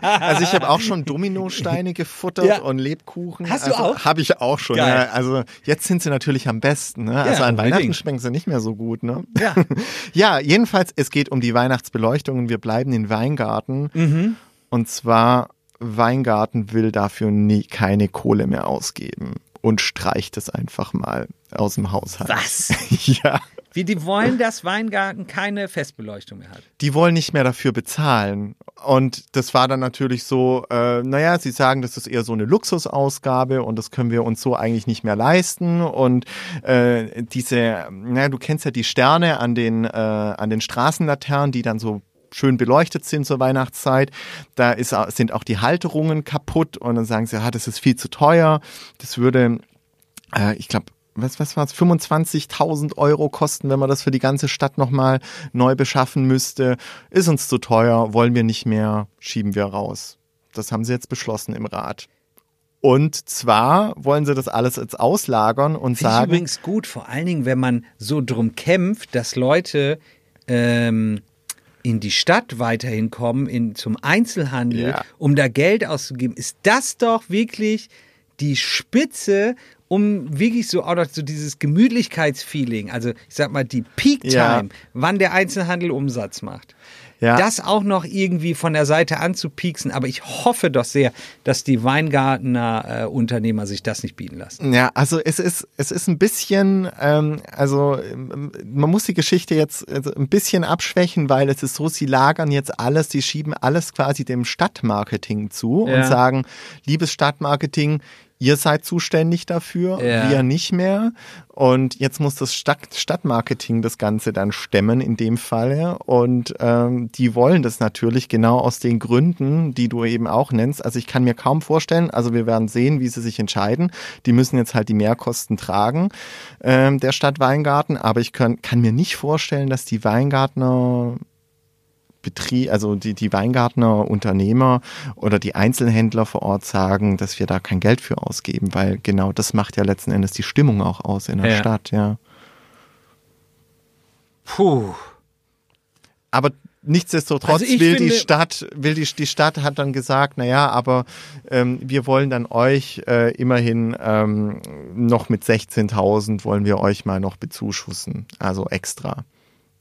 Also 0.00 0.42
ich 0.42 0.52
habe 0.52 0.68
auch 0.68 0.80
schon 0.80 1.04
Dominosteine 1.06 1.92
gefuttert 1.94 2.46
Ja. 2.46 2.58
und 2.60 2.78
Lebkuchen. 2.78 3.48
Hast 3.48 3.66
du 3.66 3.72
also, 3.72 3.84
auch? 3.94 4.04
Habe 4.04 4.20
ich 4.20 4.40
auch 4.40 4.58
schon. 4.58 4.76
Ja. 4.76 5.10
Also 5.10 5.42
jetzt 5.64 5.84
sind 5.84 6.02
sie 6.02 6.10
natürlich 6.10 6.48
am 6.48 6.60
besten. 6.60 7.04
Ne? 7.04 7.22
Also 7.22 7.42
an 7.42 7.50
unbedingt. 7.50 7.74
Weihnachten 7.74 7.94
schmecken 7.94 8.18
sie 8.18 8.30
nicht 8.30 8.46
mehr 8.46 8.60
so 8.60 8.74
gut. 8.74 9.02
Ne? 9.02 9.24
Ja. 9.38 9.54
ja, 10.12 10.38
jedenfalls, 10.38 10.92
es 10.96 11.10
geht 11.10 11.30
um 11.30 11.40
die 11.40 11.54
Weihnachtsbeleuchtung 11.54 12.38
und 12.38 12.48
wir 12.48 12.58
bleiben 12.58 12.92
in 12.92 13.08
Weingarten. 13.10 13.90
Mhm. 13.94 14.36
Und 14.70 14.88
zwar, 14.88 15.48
Weingarten 15.78 16.72
will 16.72 16.92
dafür 16.92 17.30
nie 17.30 17.62
keine 17.62 18.08
Kohle 18.08 18.46
mehr 18.46 18.66
ausgeben 18.66 19.36
und 19.60 19.80
streicht 19.80 20.36
es 20.36 20.50
einfach 20.50 20.92
mal 20.92 21.28
aus 21.52 21.74
dem 21.74 21.92
Haushalt. 21.92 22.30
Was? 22.30 22.72
ja. 23.22 23.40
Wie 23.72 23.84
die 23.84 24.04
wollen, 24.04 24.38
dass 24.38 24.64
Weingarten 24.64 25.26
keine 25.26 25.68
Festbeleuchtung 25.68 26.38
mehr 26.38 26.50
hat. 26.50 26.62
die 26.80 26.94
wollen 26.94 27.14
nicht 27.14 27.32
mehr 27.32 27.44
dafür 27.44 27.72
bezahlen. 27.72 28.56
Und 28.84 29.36
das 29.36 29.54
war 29.54 29.68
dann 29.68 29.80
natürlich 29.80 30.24
so, 30.24 30.64
äh, 30.70 31.02
naja, 31.02 31.38
sie 31.38 31.50
sagen, 31.50 31.82
das 31.82 31.96
ist 31.96 32.06
eher 32.06 32.24
so 32.24 32.32
eine 32.32 32.44
Luxusausgabe 32.44 33.62
und 33.62 33.76
das 33.76 33.90
können 33.90 34.10
wir 34.10 34.24
uns 34.24 34.40
so 34.40 34.56
eigentlich 34.56 34.86
nicht 34.86 35.04
mehr 35.04 35.16
leisten. 35.16 35.82
Und 35.82 36.24
äh, 36.62 37.22
diese, 37.24 37.88
naja, 37.90 38.28
du 38.28 38.38
kennst 38.38 38.64
ja 38.64 38.70
die 38.70 38.84
Sterne 38.84 39.38
an 39.38 39.54
den, 39.54 39.84
äh, 39.84 39.88
an 39.88 40.48
den 40.48 40.60
Straßenlaternen, 40.60 41.52
die 41.52 41.62
dann 41.62 41.78
so 41.78 42.02
schön 42.32 42.56
beleuchtet 42.56 43.04
sind 43.04 43.26
zur 43.26 43.40
Weihnachtszeit. 43.40 44.10
Da 44.54 44.72
ist, 44.72 44.94
sind 45.08 45.32
auch 45.32 45.44
die 45.44 45.58
Halterungen 45.58 46.24
kaputt 46.24 46.76
und 46.76 46.94
dann 46.94 47.04
sagen 47.04 47.26
sie, 47.26 47.36
ja, 47.36 47.50
das 47.50 47.68
ist 47.68 47.78
viel 47.78 47.96
zu 47.96 48.08
teuer. 48.08 48.60
Das 48.98 49.18
würde, 49.18 49.58
äh, 50.36 50.56
ich 50.56 50.68
glaube, 50.68 50.86
was, 51.14 51.40
was 51.40 51.56
war 51.56 51.64
es, 51.64 51.74
25.000 51.74 52.96
Euro 52.96 53.28
kosten, 53.28 53.70
wenn 53.70 53.78
man 53.78 53.88
das 53.88 54.02
für 54.02 54.10
die 54.10 54.18
ganze 54.18 54.48
Stadt 54.48 54.78
nochmal 54.78 55.20
neu 55.52 55.74
beschaffen 55.74 56.24
müsste. 56.24 56.76
Ist 57.10 57.28
uns 57.28 57.48
zu 57.48 57.58
teuer, 57.58 58.12
wollen 58.14 58.34
wir 58.34 58.44
nicht 58.44 58.66
mehr, 58.66 59.08
schieben 59.18 59.54
wir 59.54 59.64
raus. 59.64 60.18
Das 60.52 60.72
haben 60.72 60.84
sie 60.84 60.92
jetzt 60.92 61.08
beschlossen 61.08 61.54
im 61.54 61.66
Rat. 61.66 62.06
Und 62.80 63.28
zwar 63.28 63.92
wollen 63.96 64.24
sie 64.24 64.34
das 64.34 64.46
alles 64.46 64.76
jetzt 64.76 64.98
auslagern 64.98 65.74
und 65.74 65.96
Finde 65.96 66.10
ich 66.10 66.14
sagen, 66.14 66.30
übrigens 66.30 66.62
gut, 66.62 66.86
vor 66.86 67.08
allen 67.08 67.26
Dingen, 67.26 67.44
wenn 67.44 67.58
man 67.58 67.84
so 67.96 68.20
drum 68.20 68.54
kämpft, 68.54 69.14
dass 69.16 69.34
Leute 69.34 69.98
ähm, 70.46 71.20
in 71.88 72.00
die 72.00 72.10
Stadt 72.10 72.58
weiterhin 72.58 73.10
kommen, 73.10 73.46
in, 73.48 73.74
zum 73.74 73.96
Einzelhandel, 74.02 74.88
Ja. 74.90 75.04
um 75.16 75.34
da 75.34 75.48
Geld 75.48 75.86
auszugeben. 75.86 76.36
Ist 76.36 76.56
das 76.62 76.98
doch 76.98 77.30
wirklich 77.30 77.88
die 78.40 78.56
Spitze, 78.56 79.56
um 79.88 80.38
wirklich 80.38 80.68
so 80.68 80.82
auch 80.84 80.94
noch 80.96 81.08
so 81.08 81.22
dieses 81.22 81.58
Gemütlichkeitsfeeling, 81.58 82.90
also 82.90 83.10
ich 83.10 83.34
sag 83.34 83.50
mal 83.52 83.64
die 83.64 83.82
Peak-Time, 83.96 84.32
Ja. 84.34 84.64
wann 84.92 85.18
der 85.18 85.32
Einzelhandel 85.32 85.90
Umsatz 85.90 86.42
macht. 86.42 86.74
Ja. 87.20 87.36
das 87.36 87.58
auch 87.60 87.82
noch 87.82 88.04
irgendwie 88.04 88.54
von 88.54 88.72
der 88.74 88.86
Seite 88.86 89.18
anzupieksen. 89.18 89.90
Aber 89.90 90.06
ich 90.06 90.24
hoffe 90.24 90.70
doch 90.70 90.84
sehr, 90.84 91.12
dass 91.44 91.64
die 91.64 91.82
Weingartner 91.82 92.84
äh, 93.02 93.04
Unternehmer 93.06 93.66
sich 93.66 93.82
das 93.82 94.02
nicht 94.02 94.16
bieten 94.16 94.38
lassen. 94.38 94.72
Ja, 94.72 94.90
also 94.94 95.18
es 95.18 95.38
ist, 95.38 95.66
es 95.76 95.90
ist 95.90 96.08
ein 96.08 96.18
bisschen, 96.18 96.88
ähm, 97.00 97.40
also 97.50 97.98
ähm, 98.00 98.52
man 98.64 98.90
muss 98.90 99.04
die 99.04 99.14
Geschichte 99.14 99.54
jetzt 99.54 99.88
also 99.90 100.14
ein 100.14 100.28
bisschen 100.28 100.64
abschwächen, 100.64 101.28
weil 101.28 101.48
es 101.48 101.62
ist 101.62 101.74
so, 101.74 101.88
sie 101.88 102.06
lagern 102.06 102.50
jetzt 102.50 102.78
alles, 102.78 103.10
sie 103.10 103.22
schieben 103.22 103.54
alles 103.54 103.92
quasi 103.94 104.24
dem 104.24 104.44
Stadtmarketing 104.44 105.50
zu 105.50 105.86
Ja. 105.88 105.96
und 105.96 106.04
sagen, 106.06 106.44
liebes 106.86 107.10
Stadtmarketing, 107.12 108.00
ihr 108.38 108.56
seid 108.56 108.84
zuständig 108.84 109.46
dafür, 109.46 110.02
Ja. 110.02 110.30
wir 110.30 110.42
nicht 110.42 110.72
mehr. 110.72 111.12
Und 111.48 111.98
jetzt 111.98 112.20
muss 112.20 112.36
das 112.36 112.54
Stadt 112.54 112.94
Stadtmarketing 112.94 113.82
das 113.82 113.98
Ganze 113.98 114.32
dann 114.32 114.52
stemmen 114.52 115.00
in 115.00 115.16
dem 115.16 115.36
Falle. 115.36 115.98
Und 116.06 116.54
ähm, 116.60 117.10
die 117.12 117.34
wollen 117.34 117.62
das 117.64 117.80
natürlich 117.80 118.28
genau 118.28 118.58
aus 118.58 118.78
den 118.78 119.00
Gründen, 119.00 119.74
die 119.74 119.88
du 119.88 120.04
eben 120.04 120.28
auch 120.28 120.52
nennst. 120.52 120.84
Also 120.84 121.00
ich 121.00 121.08
kann 121.08 121.24
mir 121.24 121.34
kaum 121.34 121.60
vorstellen, 121.60 122.10
also 122.10 122.32
wir 122.32 122.46
werden 122.46 122.68
sehen, 122.68 123.00
wie 123.00 123.08
sie 123.08 123.20
sich 123.22 123.40
entscheiden. 123.40 123.90
Die 124.24 124.32
müssen 124.32 124.56
jetzt 124.56 124.74
halt 124.74 124.88
die 124.88 124.94
Mehrkosten 124.94 125.56
tragen 125.56 126.10
ähm, 126.62 127.00
der 127.00 127.10
Stadt 127.12 127.40
Weingarten. 127.40 127.96
Aber 127.96 128.20
ich 128.20 128.32
kann, 128.32 128.62
kann 128.62 128.80
mir 128.80 128.92
nicht 128.92 129.16
vorstellen, 129.16 129.68
dass 129.68 129.84
die 129.84 130.04
Weingartner 130.04 131.16
Betrieb, 132.22 132.70
also 132.72 132.94
die, 132.94 133.14
die 133.14 133.32
Weingartner 133.32 134.10
Unternehmer 134.10 134.80
oder 135.14 135.38
die 135.38 135.54
Einzelhändler 135.54 136.26
vor 136.26 136.42
Ort 136.42 136.64
sagen, 136.64 137.16
dass 137.16 137.38
wir 137.38 137.46
da 137.46 137.60
kein 137.60 137.80
Geld 137.80 138.00
für 138.00 138.18
ausgeben, 138.18 138.74
weil 138.74 138.98
genau 139.02 139.32
das 139.32 139.54
macht 139.54 139.76
ja 139.76 139.84
letzten 139.84 140.10
Endes 140.10 140.32
die 140.32 140.42
Stimmung 140.42 140.82
auch 140.82 141.00
aus 141.04 141.28
in 141.28 141.38
der 141.38 141.52
Ja. 141.52 141.56
Stadt, 141.58 141.90
ja. 141.90 142.18
Puh. 144.44 144.94
Aber 146.30 146.50
nichtsdestotrotz 146.82 147.62
Also 147.62 147.80
will 147.80 147.96
die 147.96 148.10
Stadt, 148.10 148.66
will 148.74 148.94
die, 148.94 149.04
die 149.04 149.26
Stadt 149.26 149.58
hat 149.58 149.78
dann 149.78 149.92
gesagt, 149.92 150.34
na 150.36 150.44
ja, 150.44 150.68
aber 150.68 151.04
ähm, 151.50 151.78
wir 151.82 152.06
wollen 152.06 152.30
dann 152.30 152.46
euch 152.46 153.02
äh, 153.06 153.32
immerhin 153.34 153.96
ähm, 154.00 154.60
noch 154.94 155.28
mit 155.28 155.44
16.000 155.44 156.44
wollen 156.44 156.64
wir 156.64 156.78
euch 156.78 157.04
mal 157.04 157.20
noch 157.20 157.36
bezuschussen, 157.36 158.26
also 158.38 158.66
extra. 158.66 159.24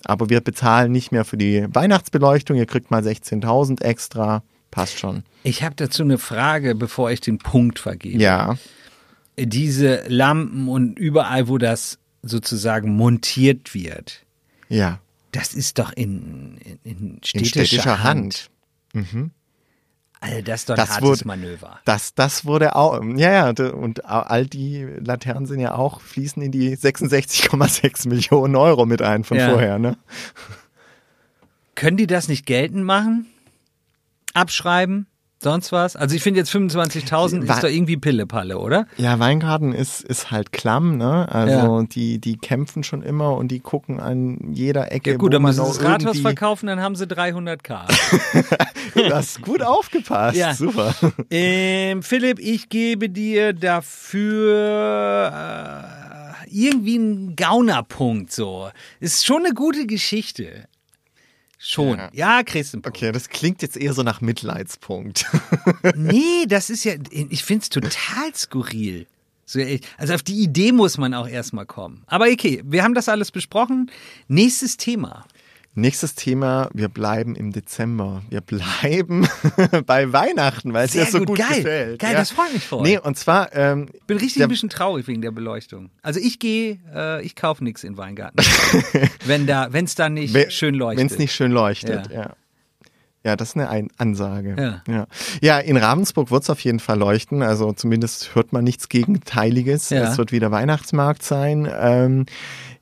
Aber 0.06 0.30
wir 0.30 0.42
bezahlen 0.42 0.92
nicht 0.92 1.12
mehr 1.12 1.25
für 1.25 1.38
die 1.38 1.66
Weihnachtsbeleuchtung, 1.70 2.58
ihr 2.58 2.66
kriegt 2.66 2.92
mal 2.92 3.01
16.000 3.01 3.82
extra, 3.82 4.44
passt 4.72 5.00
schon. 5.00 5.24
Ich 5.44 5.63
habe 5.63 5.75
dazu 5.75 6.04
eine 6.04 6.18
Frage, 6.18 6.75
bevor 6.75 7.12
ich 7.12 7.22
den 7.22 7.39
Punkt 7.39 7.80
vergebe. 7.80 8.22
Ja, 8.22 8.58
Diese 9.38 10.04
Lampen 10.08 10.68
und 10.68 10.98
überall, 11.00 11.48
wo 11.48 11.58
das 11.58 12.00
sozusagen 12.22 12.96
montiert 12.96 13.74
wird, 13.74 14.25
ja. 14.70 15.00
das 15.32 15.54
ist 15.54 15.80
doch 15.80 15.92
in, 15.94 16.58
in, 16.58 16.80
in 16.84 16.98
In 17.16 17.20
städtischer, 17.24 17.66
städtischer 17.66 18.04
Hand. 18.04 18.50
Hand. 18.94 19.32
Also 20.19 20.41
das 20.41 20.62
ist 20.62 20.69
doch 20.69 20.74
ein 20.75 20.77
Das 20.77 20.89
hartes 20.91 21.03
wurde- 21.09 21.27
Manöver. 21.27 21.79
Das, 21.86 22.15
das 22.15 22.43
wurde 22.45 22.75
auch, 22.75 23.01
ja, 23.15 23.51
ja, 23.53 23.65
und 23.69 24.05
all 24.05 24.45
die 24.47 24.83
Laternen 24.83 25.45
sind 25.45 25.59
ja 25.59 25.75
auch, 25.75 26.01
fließen 26.01 26.41
in 26.41 26.51
die 26.51 26.75
66,6 26.75 28.07
Millionen 28.09 28.55
Euro 28.55 28.86
mit 28.86 29.01
ein 29.01 29.24
von 29.24 29.38
Ja. 29.38 29.50
vorher, 29.51 29.77
ne? 29.79 29.97
Können 31.75 31.97
die 31.97 32.07
das 32.07 32.27
nicht 32.27 32.45
geltend 32.47 32.83
machen? 32.83 33.27
Abschreiben? 34.33 35.05
Sonst 35.39 35.72
was? 35.72 35.96
Also 35.96 36.15
ich 36.15 36.24
finde 36.24 36.39
jetzt 36.39 36.50
25.000 36.51 37.48
Wa- 37.48 37.53
ist 37.53 37.63
doch 37.63 37.70
irgendwie 37.70 37.98
Pillepalle, 37.98 38.58
oder? 38.58 38.88
Ja, 38.98 39.20
Weingarten 39.20 39.72
ist, 39.72 40.01
ist 40.01 40.32
halt 40.32 40.51
klamm, 40.51 40.98
ne? 40.98 41.27
Also 41.32 41.79
Ja. 41.79 41.84
die, 41.84 42.17
die 42.20 42.38
kämpfen 42.38 42.84
schon 42.84 43.03
immer 43.03 43.36
und 43.36 43.50
die 43.50 43.60
gucken 43.60 44.00
an 44.00 44.51
jeder 44.53 44.91
Ecke, 44.91 45.12
Ja 45.12 45.17
gut, 45.17 45.34
dann 45.36 45.44
man 45.44 45.51
müssen 45.56 45.63
sie 45.72 45.79
das 45.79 45.88
Rathaus 45.88 46.20
verkaufen, 46.20 46.65
dann 46.65 46.82
haben 46.82 46.96
sie 46.96 47.06
300k. 47.06 47.82
Du 48.96 49.13
hast 49.13 49.41
gut 49.44 49.62
aufgepasst, 49.62 50.38
Ja. 50.38 50.56
super. 50.56 50.96
ähm, 51.29 52.01
Philipp, 52.01 52.39
ich 52.39 52.67
gebe 52.70 53.10
dir 53.10 53.53
dafür 53.53 55.32
äh, 55.34 56.48
irgendwie 56.50 56.96
einen 56.96 57.36
Gaunerpunkt 57.36 58.32
so. 58.32 58.70
Ist 59.00 59.25
schon 59.25 59.46
eine 59.46 59.53
gute 59.53 59.86
Geschichte. 59.86 60.65
Schon. 61.57 61.97
Ja. 61.97 62.09
Ja, 62.13 62.43
kriegst 62.43 62.73
du 62.73 62.77
einen 62.77 62.81
Punkt. 62.83 62.97
Okay, 62.97 63.11
das 63.11 63.29
klingt 63.29 63.61
jetzt 63.61 63.77
eher 63.77 63.93
so 63.93 64.03
nach 64.03 64.21
Mitleidspunkt. 64.21 65.25
Nee, 65.95 66.45
das 66.47 66.69
ist 66.69 66.83
ja, 66.83 66.93
ich 67.11 67.43
finde 67.43 67.63
es 67.63 67.69
total 67.69 68.33
skurril. 68.35 69.07
Also 69.97 70.13
auf 70.13 70.23
die 70.23 70.41
Idee 70.41 70.71
muss 70.71 70.97
man 70.97 71.13
auch 71.13 71.27
erstmal 71.27 71.65
kommen. 71.65 72.03
Aber 72.07 72.25
okay, 72.25 72.61
wir 72.65 72.83
haben 72.83 72.93
das 72.93 73.07
alles 73.07 73.31
besprochen. 73.31 73.89
Nächstes 74.27 74.75
Thema. 74.77 75.25
Nächstes 75.77 76.15
Thema, 76.15 76.69
wir 76.74 76.89
bleiben 76.89 77.36
im 77.36 77.51
Dezember. 77.51 78.24
Wir 78.31 78.41
bleiben 78.41 79.27
bei 79.86 80.12
Weihnachten, 80.12 80.74
weil 80.74 80.86
es 80.86 80.96
ja 80.96 81.05
so 81.05 81.19
gut, 81.19 81.27
gut, 81.27 81.38
geil. 81.38 81.57
gefällt. 81.57 82.00
Geil, 82.00 82.13
ja. 82.13 82.17
das 82.17 82.31
freut 82.31 82.51
mich 82.51 82.65
voll. 82.65 82.81
Nee, 82.81 82.98
und 82.98 83.15
zwar, 83.15 83.55
ähm, 83.55 83.88
Ich 83.93 84.03
bin 84.05 84.17
richtig 84.17 84.38
Der- 84.39 84.48
ein 84.48 84.50
bisschen 84.50 84.69
traurig 84.69 85.07
wegen 85.07 85.22
der 85.22 85.29
Beleuchtung. 85.29 85.91
Also 86.01 86.19
ich 86.19 86.39
gehe, 86.39 86.79
äh, 86.96 87.24
ich 87.24 87.36
kaufe 87.36 87.63
nichts 87.63 87.84
in 87.84 87.96
Weingarten. 87.96 88.38
wenn 89.25 89.46
da, 89.46 89.67
wenn 89.72 89.86
es 89.86 89.93
da 89.93 90.10
nicht 90.10 90.51
schön 90.51 90.74
leuchtet. 90.74 91.00
Wenn 91.00 91.07
es 91.07 91.19
nicht 91.19 91.34
schön 91.34 91.51
leuchtet, 91.51 92.10
Ja. 92.12 92.22
ja. 92.22 92.36
Ja, 93.25 93.36
das 93.36 93.50
ist 93.50 93.55
eine 93.55 93.69
Ein 93.69 93.89
Ansage. 93.97 94.55
Ja. 94.88 94.93
ja. 94.93 95.07
Ja, 95.41 95.59
in 95.59 95.75
Ravensburg 95.75 96.31
wird 96.31 96.43
es 96.43 96.50
auf 96.50 96.59
jeden 96.62 96.79
Fall 96.79 96.97
leuchten. 96.97 97.41
Also 97.43 97.74
zumindest 97.74 98.36
hört 98.36 98.53
man 98.53 98.63
nichts 98.63 98.88
Gegenteiliges. 98.89 99.89
Ja. 99.89 100.09
Es 100.12 100.17
wird 100.17 100.31
wieder 100.31 100.51
Weihnachtsmarkt 100.51 101.24
sein. 101.24 101.67
Ähm, 101.79 102.25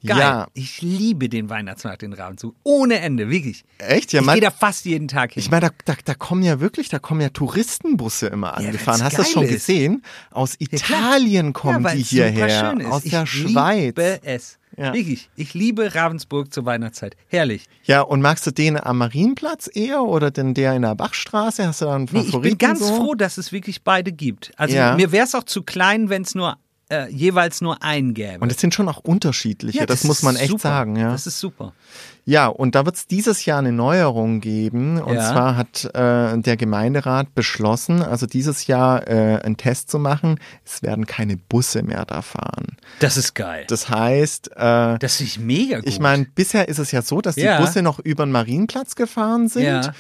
Geil. 0.06 0.20
Ja, 0.20 0.48
Ich 0.54 0.84
liebe 0.84 1.30
den 1.30 1.50
Weihnachtsmarkt 1.50 2.04
in 2.04 2.14
Ravensburg. 2.14 2.54
Ohne 2.62 3.00
Ende, 3.00 3.28
wirklich. 3.32 3.64
echt? 3.80 4.14
Ja, 4.14 4.22
ich 4.22 4.28
gehe 4.28 4.42
da 4.42 4.52
fast 4.52 4.86
jeden 4.86 5.08
Tag 5.08 5.32
hin. 5.34 5.42
ich 5.42 5.50
meine, 5.50 5.68
da, 5.70 5.94
da, 5.94 5.94
da 6.06 6.14
kommen 6.14 6.44
ja 6.44 6.60
wirklich, 6.60 6.90
da 6.90 7.00
kommen 7.00 7.22
ja 7.22 7.30
Touristenbusse 7.30 8.28
immer 8.28 8.50
Ja, 8.50 8.54
angefahren. 8.68 9.00
weil's 9.02 9.04
Hast 9.06 9.18
du 9.18 9.22
das 9.24 9.32
schon 9.32 9.44
ist. 9.46 9.52
gesehen? 9.54 10.04
Aus 10.30 10.58
Ja. 10.60 10.68
Italien 10.70 11.54
kommen 11.54 11.84
ja, 11.86 11.96
die 11.96 12.04
hierher. 12.04 12.76
Aus 12.92 13.04
ich 13.06 13.12
der 13.12 13.26
Schweiz. 13.26 13.86
liebe 13.86 14.20
es. 14.24 14.60
Ja. 14.78 14.94
Wirklich. 14.94 15.30
Ich 15.36 15.54
liebe 15.54 15.96
Ravensburg 15.96 16.54
zur 16.54 16.66
Weihnachtszeit. 16.66 17.16
Herrlich. 17.28 17.66
Ja, 17.84 18.02
und 18.02 18.22
magst 18.22 18.46
du 18.46 18.52
den 18.52 18.78
am 18.78 18.98
Marienplatz 18.98 19.70
eher 19.74 20.04
oder 20.04 20.32
denn 20.32 20.54
der 20.54 20.74
in 20.76 20.82
der 20.82 20.96
Bachstraße? 20.96 21.66
Hast 21.66 21.82
du 21.82 21.86
da 21.86 21.96
einen 21.96 22.06
Nee, 22.12 22.24
Favoriten? 22.24 22.36
ich 22.38 22.42
bin 22.42 22.58
ganz 22.58 22.80
so? 22.80 22.96
froh, 22.96 23.16
dass 23.16 23.38
es 23.38 23.52
wirklich 23.52 23.84
beide 23.84 24.12
gibt. 24.12 24.52
Also 24.58 24.76
Ja. 24.76 24.96
mir 24.96 25.12
wäre 25.12 25.26
es 25.26 25.34
auch 25.36 25.44
zu 25.46 25.64
klein, 25.64 26.10
wenn 26.10 26.24
es 26.24 26.36
nur 26.36 26.58
äh, 26.90 27.10
jeweils 27.10 27.62
nur 27.62 27.82
einen 27.82 28.14
gäbe. 28.14 28.40
Und 28.42 28.52
es 28.52 28.60
sind 28.60 28.74
schon 28.76 28.88
auch 28.88 29.00
unterschiedliche, 29.00 29.88
das, 29.88 30.04
muss 30.04 30.22
man 30.22 30.36
echt 30.36 30.50
super. 30.50 30.62
sagen. 30.62 30.96
Ja. 30.98 31.12
Das 31.12 31.26
ist 31.26 31.40
super. 31.40 31.74
Ja, 32.28 32.48
und 32.48 32.74
da 32.74 32.86
wird 32.86 32.96
es 32.96 33.06
dieses 33.06 33.46
Jahr 33.46 33.60
eine 33.60 33.72
Neuerung 33.72 34.42
geben. 34.42 35.00
Und 35.00 35.14
Ja. 35.16 35.32
zwar 35.32 35.56
hat 35.56 35.86
äh, 35.94 36.38
der 36.40 36.58
Gemeinderat 36.58 37.36
beschlossen, 37.36 38.02
also 38.02 38.26
dieses 38.26 38.66
Jahr 38.66 39.08
äh, 39.08 39.40
einen 39.44 39.58
Test 39.58 39.92
zu 39.92 40.00
machen. 40.00 40.40
Es 40.66 40.82
werden 40.82 41.06
keine 41.06 41.38
Busse 41.38 41.84
mehr 41.84 42.04
da 42.06 42.24
fahren. 42.24 42.78
Das 43.00 43.16
ist 43.18 43.36
geil. 43.36 43.66
Das 43.68 43.90
heißt, 43.90 44.52
äh, 44.56 44.98
Das 44.98 45.22
ich 45.22 45.40
mega 45.40 45.78
gut. 45.80 45.88
ich 45.88 46.00
meine, 46.00 46.26
bisher 46.26 46.68
ist 46.68 46.80
es 46.80 46.92
ja 46.92 47.04
so, 47.04 47.22
dass 47.22 47.36
die 47.36 47.42
Ja. 47.42 47.60
Busse 47.60 47.84
noch 47.84 48.00
über 48.00 48.26
den 48.26 48.32
Marienplatz 48.32 48.96
gefahren 48.96 49.48
sind. 49.48 49.64
Ja. 49.66 49.94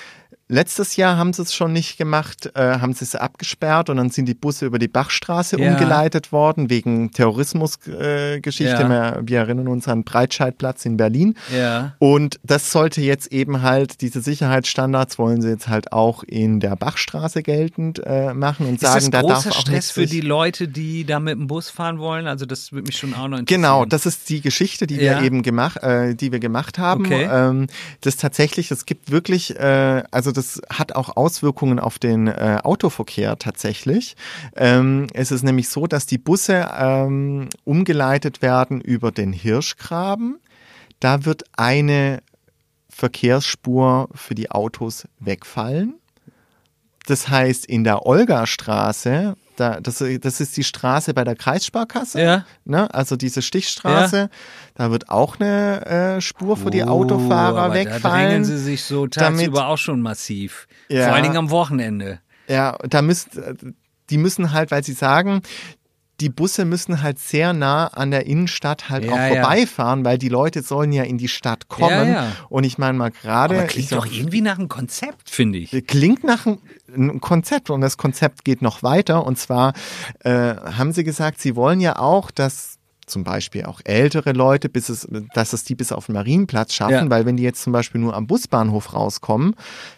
Letztes 0.48 0.96
Jahr 0.96 1.18
haben 1.18 1.34
sie 1.34 1.42
es 1.42 1.56
schon 1.56 1.74
nicht 1.74 1.98
gemacht, 1.98 2.52
äh, 2.54 2.78
haben 2.80 2.94
sie 2.94 3.04
es 3.04 3.16
abgesperrt 3.16 3.90
und 3.90 3.98
dann 3.98 4.12
sind 4.12 4.28
die 4.28 4.36
Busse 4.36 4.68
über 4.68 4.78
die 4.78 4.88
Bachstraße 4.88 5.60
Ja. 5.60 5.72
umgeleitet 5.72 6.32
worden 6.32 6.70
wegen 6.70 7.12
Terrorismusgeschichte. 7.12 8.64
Äh. 8.64 8.80
Ja. 8.80 9.16
Wir, 9.16 9.22
wir 9.25 9.40
erinnern 9.40 9.68
uns 9.68 9.88
an 9.88 10.04
Breitscheidplatz 10.04 10.86
in 10.86 10.98
Berlin. 10.98 11.36
Ja. 11.56 11.96
Und 11.98 12.40
das 12.44 12.72
sollte 12.72 13.02
jetzt 13.02 13.32
eben 13.32 13.64
halt, 13.64 14.02
diese 14.02 14.22
Sicherheitsstandards 14.22 15.18
wollen 15.18 15.42
sie 15.42 15.50
jetzt 15.50 15.68
halt 15.68 15.92
auch 15.92 16.22
in 16.22 16.60
der 16.60 16.75
Bachstraße 16.75 17.42
geltend 17.42 18.02
äh, 18.06 18.36
machen 18.36 18.68
und 18.68 18.75
Ist 18.75 18.82
sagen, 18.82 19.10
das 19.10 19.10
da 19.10 19.22
darf 19.24 19.44
großer 19.44 19.50
auch 19.50 19.62
Stress 19.62 19.90
für 19.90 20.06
die 20.06 20.22
Leute, 20.22 20.68
die 20.68 21.06
da 21.06 21.20
mit 21.20 21.40
dem 21.40 21.48
Bus 21.48 21.72
fahren 21.72 21.98
wollen? 21.98 22.28
Also 22.28 22.46
das 22.46 22.72
würde 22.72 22.86
mich 22.86 22.98
schon 22.98 23.16
auch 23.16 23.28
noch 23.28 23.40
interessieren. 23.40 23.64
Genau, 23.64 23.86
das 23.86 24.06
ist 24.06 24.30
die 24.30 24.42
Geschichte, 24.42 24.86
die 24.86 25.00
wir 25.00 25.22
eben 25.24 25.42
gemacht, 25.42 25.82
äh, 25.82 26.14
die 26.14 26.32
wir 26.32 26.40
gemacht 26.40 26.78
haben. 26.78 27.06
Okay. 27.06 27.28
Ähm, 27.32 27.66
das 28.02 28.18
tatsächlich, 28.18 28.70
es 28.70 28.86
gibt 28.86 29.10
wirklich, 29.10 29.58
äh, 29.60 30.04
also 30.12 30.35
das 30.36 30.62
hat 30.70 30.96
auch 30.96 31.15
Auswirkungen 31.18 31.80
auf 31.80 32.00
den 32.00 32.27
äh, 32.27 32.60
Autoverkehr 32.63 33.38
tatsächlich. 33.38 34.15
Ähm, 34.56 35.08
es 35.13 35.32
ist 35.32 35.44
nämlich 35.44 35.70
so, 35.70 35.88
dass 35.88 36.06
die 36.06 36.18
Busse 36.18 36.70
ähm, 36.77 37.50
umgeleitet 37.63 38.42
werden 38.42 38.82
über 38.82 39.12
den 39.12 39.34
Hirschgraben. 39.34 40.39
Da 41.00 41.25
wird 41.25 41.44
eine 41.58 42.22
Verkehrsspur 42.89 44.10
für 44.13 44.36
die 44.36 44.51
Autos 44.51 45.08
wegfallen. 45.20 45.96
Das 47.08 47.30
heißt, 47.30 47.65
in 47.65 47.84
der 47.84 48.06
Olga-Straße, 48.06 49.36
da, 49.56 49.80
das, 49.80 50.04
das 50.22 50.42
ist 50.42 50.58
die 50.58 50.64
Straße 50.64 51.14
bei 51.14 51.24
der 51.24 51.36
Kreissparkasse, 51.36 52.22
Ja. 52.22 52.46
ne? 52.66 52.94
also 52.94 53.16
diese 53.16 53.42
Stichstraße, 53.42 54.30
da 54.76 54.92
wird 54.92 55.10
auch 55.10 55.40
eine 55.40 55.86
äh, 56.18 56.22
Spur 56.22 56.58
für 56.58 56.70
die 56.72 56.84
Autofahrer 56.84 57.56
Oh, 57.56 57.60
aber 57.60 57.68
Da 57.70 57.74
drängen 57.84 57.94
wegfallen. 57.94 58.44
sie 58.46 58.58
sich 58.58 58.84
so 58.84 59.08
damit- 59.08 59.40
tagsüber 59.48 59.68
auch 59.68 59.78
schon 59.78 60.02
massiv. 60.02 60.68
Ja. 60.90 61.06
Vor 61.06 61.14
allen 61.14 61.24
Dingen 61.24 61.38
am 61.38 61.50
Wochenende. 61.50 62.20
Ja, 62.48 62.78
da 62.90 63.02
müsst, 63.02 63.40
die 64.10 64.18
müssen 64.18 64.52
halt, 64.54 64.72
weil 64.72 64.84
sie 64.84 64.94
sagen, 64.94 65.42
die 66.22 66.30
Busse 66.30 66.66
müssen 66.66 67.02
halt 67.02 67.20
sehr 67.20 67.54
nah 67.54 67.88
an 67.88 68.12
der 68.12 68.26
Innenstadt 68.26 68.90
halt 68.90 69.06
Ja, 69.06 69.12
auch 69.12 69.18
ja. 69.18 69.28
vorbeifahren, 69.42 70.06
weil 70.06 70.18
die 70.18 70.30
Leute 70.30 70.62
sollen 70.62 70.92
ja 70.94 71.04
in 71.04 71.18
die 71.18 71.28
Stadt 71.28 71.68
kommen. 71.68 71.90
Ja, 72.08 72.26
ja. 72.26 72.32
Und 72.50 72.64
ich 72.64 72.78
meine 72.78 72.98
mal 72.98 73.12
gerade. 73.12 73.66
Klingt 73.68 73.92
doch 73.92 74.06
irgendwie 74.06 74.42
nach 74.42 74.58
einem 74.58 74.70
Konzept, 74.70 75.30
finde 75.30 75.60
ich. 75.60 75.72
Klingt 75.88 76.24
nach 76.24 76.46
einem, 76.46 76.60
einem 76.94 77.22
Konzept 77.22 77.70
und 77.70 77.82
das 77.82 77.98
Konzept 77.98 78.46
geht 78.46 78.62
noch 78.62 78.82
weiter. 78.84 79.26
Und 79.26 79.38
zwar 79.38 79.74
äh, 80.20 80.32
haben 80.32 80.94
sie 80.94 81.04
gesagt, 81.04 81.42
sie 81.42 81.56
wollen 81.56 81.82
ja 81.82 82.00
auch, 82.00 82.32
dass 82.32 82.75
zum 83.08 83.24
Beispiel 83.24 83.66
auch 83.66 83.82
ältere 83.84 84.32
Leute, 84.34 84.70
bis 84.70 84.90
es, 84.90 85.08
dass 85.34 85.54
es 85.54 85.64
die 85.64 85.76
bis 85.76 85.92
auf 85.92 86.08
den 86.08 86.14
Marienplatz 86.16 86.74
schaffen, 86.74 86.94
Ja. 86.94 87.10
weil 87.10 87.26
wenn 87.26 87.38
die 87.38 87.44
jetzt 87.44 87.62
zum 87.64 87.74
Beispiel 87.74 88.02
nur 88.02 88.16
am 88.16 88.28
Busbahnhof 88.28 88.94
rauskommen, 88.94 89.56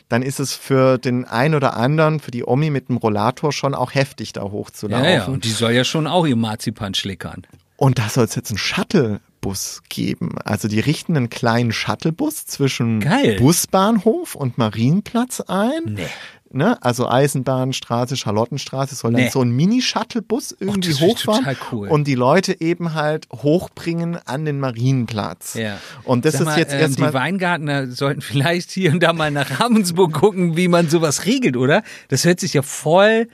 dann 0.09 0.21
ist 0.21 0.39
es 0.39 0.53
für 0.53 0.97
den 0.97 1.25
einen 1.25 1.55
oder 1.55 1.77
anderen, 1.77 2.19
für 2.19 2.31
die 2.31 2.43
Omi 2.45 2.69
mit 2.69 2.89
dem 2.89 2.97
Rollator 2.97 3.51
schon 3.51 3.73
auch 3.75 3.93
heftig, 3.93 4.33
da 4.33 4.43
Ja, 4.43 4.51
hochzulaufen. 4.51 5.05
ja. 5.09 5.25
Und 5.25 5.43
die 5.45 5.51
soll 5.51 5.71
ja 5.71 5.83
schon 5.83 6.07
auch 6.07 6.25
ihr 6.27 6.35
Marzipan 6.35 6.93
schlickern. 6.93 7.47
Und 7.75 7.99
da 7.99 8.09
soll 8.09 8.25
es 8.25 8.33
jetzt 8.35 8.49
einen 8.49 8.57
Shuttlebus 8.57 9.83
geben. 9.89 10.35
Also 10.43 10.67
die 10.67 10.79
richten 10.79 11.15
einen 11.15 11.29
kleinen 11.29 11.71
Shuttlebus 11.71 12.45
zwischen 12.47 12.99
Geil. 12.99 13.37
Busbahnhof 13.39 14.33
und 14.35 14.57
Marienplatz 14.57 15.41
ein. 15.41 15.81
Nee. 15.85 16.07
Ne? 16.49 16.81
Also 16.81 17.09
Eisenbahnstraße, 17.09 18.15
Charlottenstraße 18.15 18.95
soll 18.95 19.11
dann 19.11 19.23
Nee. 19.23 19.29
so 19.29 19.41
ein 19.41 19.49
Mini-Shuttlebus 19.49 20.55
irgendwie 20.59 20.91
ich 20.91 21.01
hochfahren 21.01 21.57
cool. 21.71 21.89
und 21.89 22.05
die 22.07 22.15
Leute 22.15 22.61
eben 22.61 22.93
halt 22.93 23.27
hochbringen 23.31 24.17
an 24.25 24.45
den 24.45 24.59
Marienplatz. 24.59 25.55
Ja. 25.55 25.77
Und 26.03 26.23
das 26.23 26.33
Sag 26.33 26.41
ist 26.41 26.45
mal, 26.45 26.57
jetzt 26.59 26.73
ähm, 26.73 26.79
erstmal 26.79 27.09
Die 27.09 27.15
Weingartner 27.15 27.87
sollten 27.87 28.21
vielleicht 28.21 28.71
hier 28.71 28.91
und 28.93 29.03
da 29.03 29.11
mal 29.11 29.29
nach 29.31 29.59
Ravensburg 29.59 30.13
gucken, 30.13 30.55
wie 30.55 30.67
man 30.69 30.89
sowas 30.89 31.25
regelt, 31.25 31.57
oder? 31.57 31.83
Das 32.07 32.23
hört 32.23 32.39
sich 32.39 32.53
ja 32.53 32.61
voll 32.61 33.27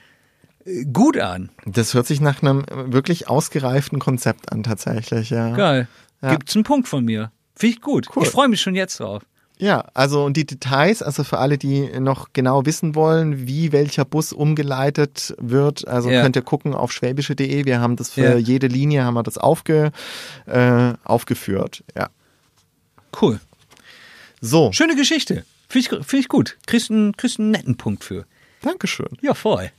äh, 0.65 0.85
gut 0.85 1.17
an. 1.19 1.49
Das 1.65 1.93
hört 1.93 2.07
sich 2.07 2.19
nach 2.19 2.41
einem 2.41 2.65
wirklich 2.69 3.29
ausgereiften 3.29 3.99
Konzept 3.99 4.51
an, 4.51 4.63
tatsächlich, 4.63 5.29
ja. 5.29 5.55
Geil. 5.55 5.87
Ja. 6.21 6.31
Gibt's 6.31 6.55
einen 6.55 6.63
Punkt 6.63 6.87
von 6.87 7.05
mir. 7.05 7.31
Finde 7.55 7.75
ich 7.75 7.81
gut. 7.81 8.07
Cool. 8.15 8.23
Ich 8.23 8.29
freue 8.29 8.47
mich 8.47 8.61
schon 8.61 8.73
jetzt 8.75 8.99
drauf. 8.99 9.21
Ja, 9.63 9.85
also 9.93 10.25
und 10.25 10.35
die 10.35 10.45
Details, 10.45 11.01
also 11.01 11.23
für 11.23 11.37
alle, 11.37 11.57
die 11.57 11.87
noch 11.99 12.33
genau 12.33 12.65
wissen 12.65 12.95
wollen, 12.95 13.47
wie 13.47 13.71
welcher 13.71 14.03
Bus 14.03 14.33
umgeleitet 14.33 15.33
wird, 15.39 15.87
also 15.87 16.09
Ja. 16.09 16.21
könnt 16.21 16.35
ihr 16.35 16.41
gucken 16.41 16.73
auf 16.73 16.91
schwäbische.de. 16.91 17.63
Wir 17.63 17.79
haben 17.79 17.95
das 17.95 18.09
für 18.09 18.21
Ja. 18.33 18.35
jede 18.37 18.67
Linie 18.67 19.05
haben 19.05 19.13
wir 19.13 19.23
das 19.23 19.37
aufge, 19.37 19.91
äh, 20.47 20.93
aufgeführt. 21.05 21.83
Ja. 21.95 22.09
Cool. 23.21 23.39
So, 24.41 24.71
Schöne 24.73 24.97
Geschichte. 24.97 25.45
Finde 25.69 25.79
ich, 25.99 26.05
find 26.07 26.21
ich 26.23 26.27
gut. 26.27 26.57
Kriegst 26.67 26.91
einen, 26.91 27.15
kriegst 27.15 27.39
einen 27.39 27.51
netten 27.51 27.77
Punkt 27.77 28.03
für. 28.03 28.25
Dankeschön. 28.63 29.17
Ja, 29.21 29.33
voll. 29.33 29.71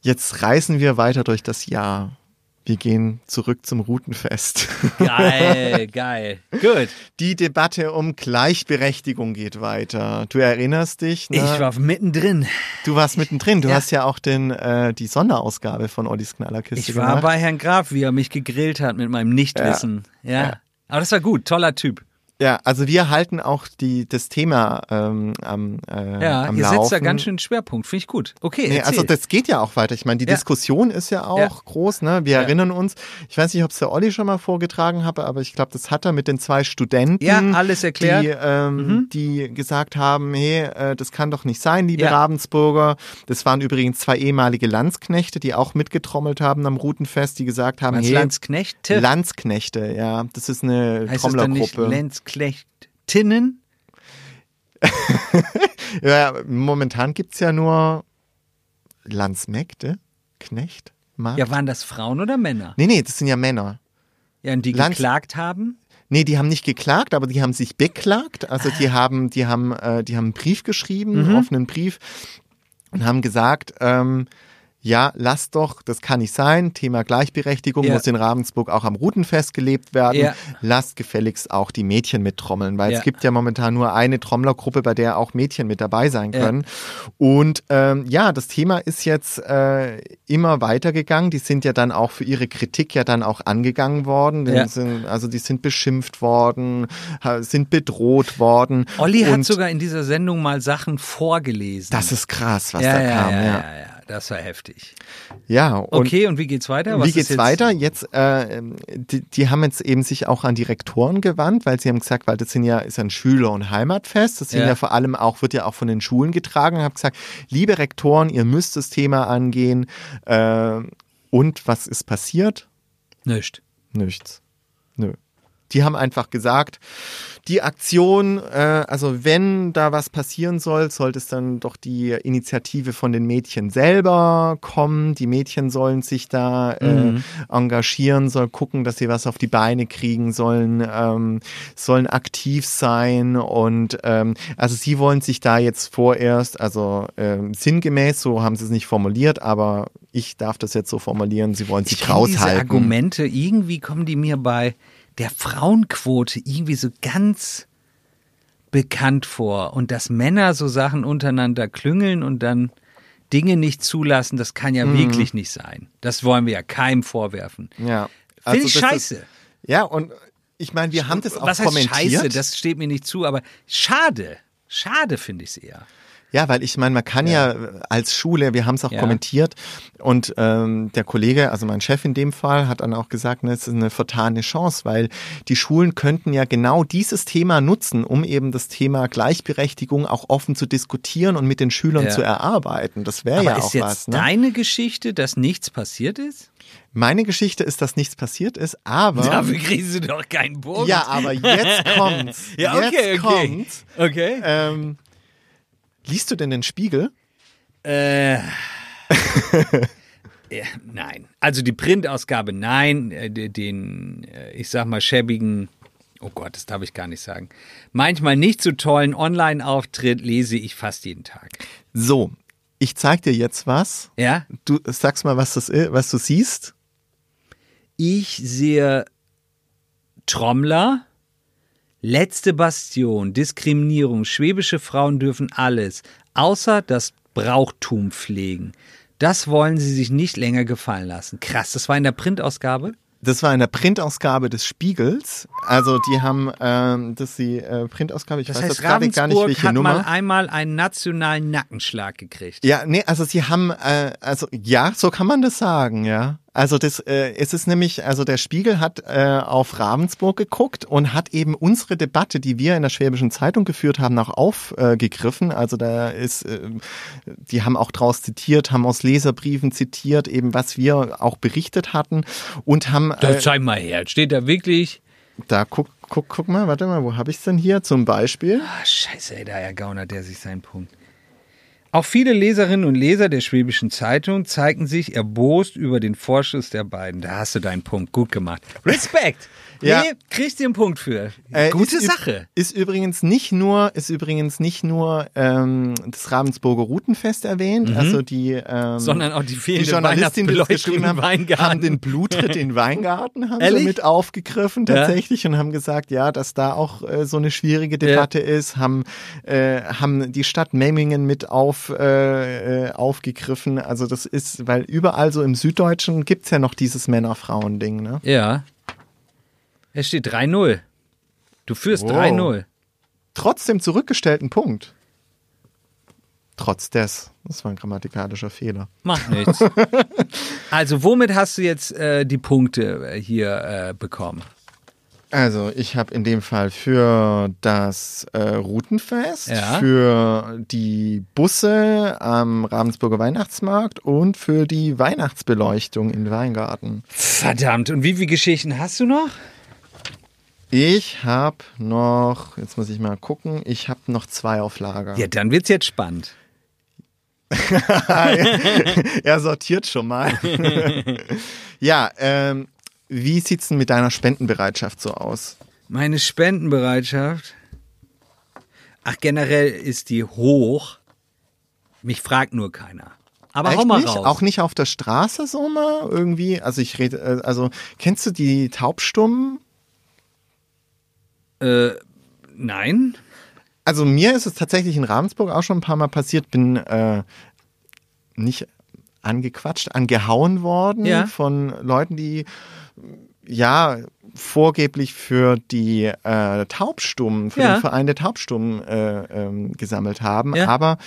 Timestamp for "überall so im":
314.82-315.54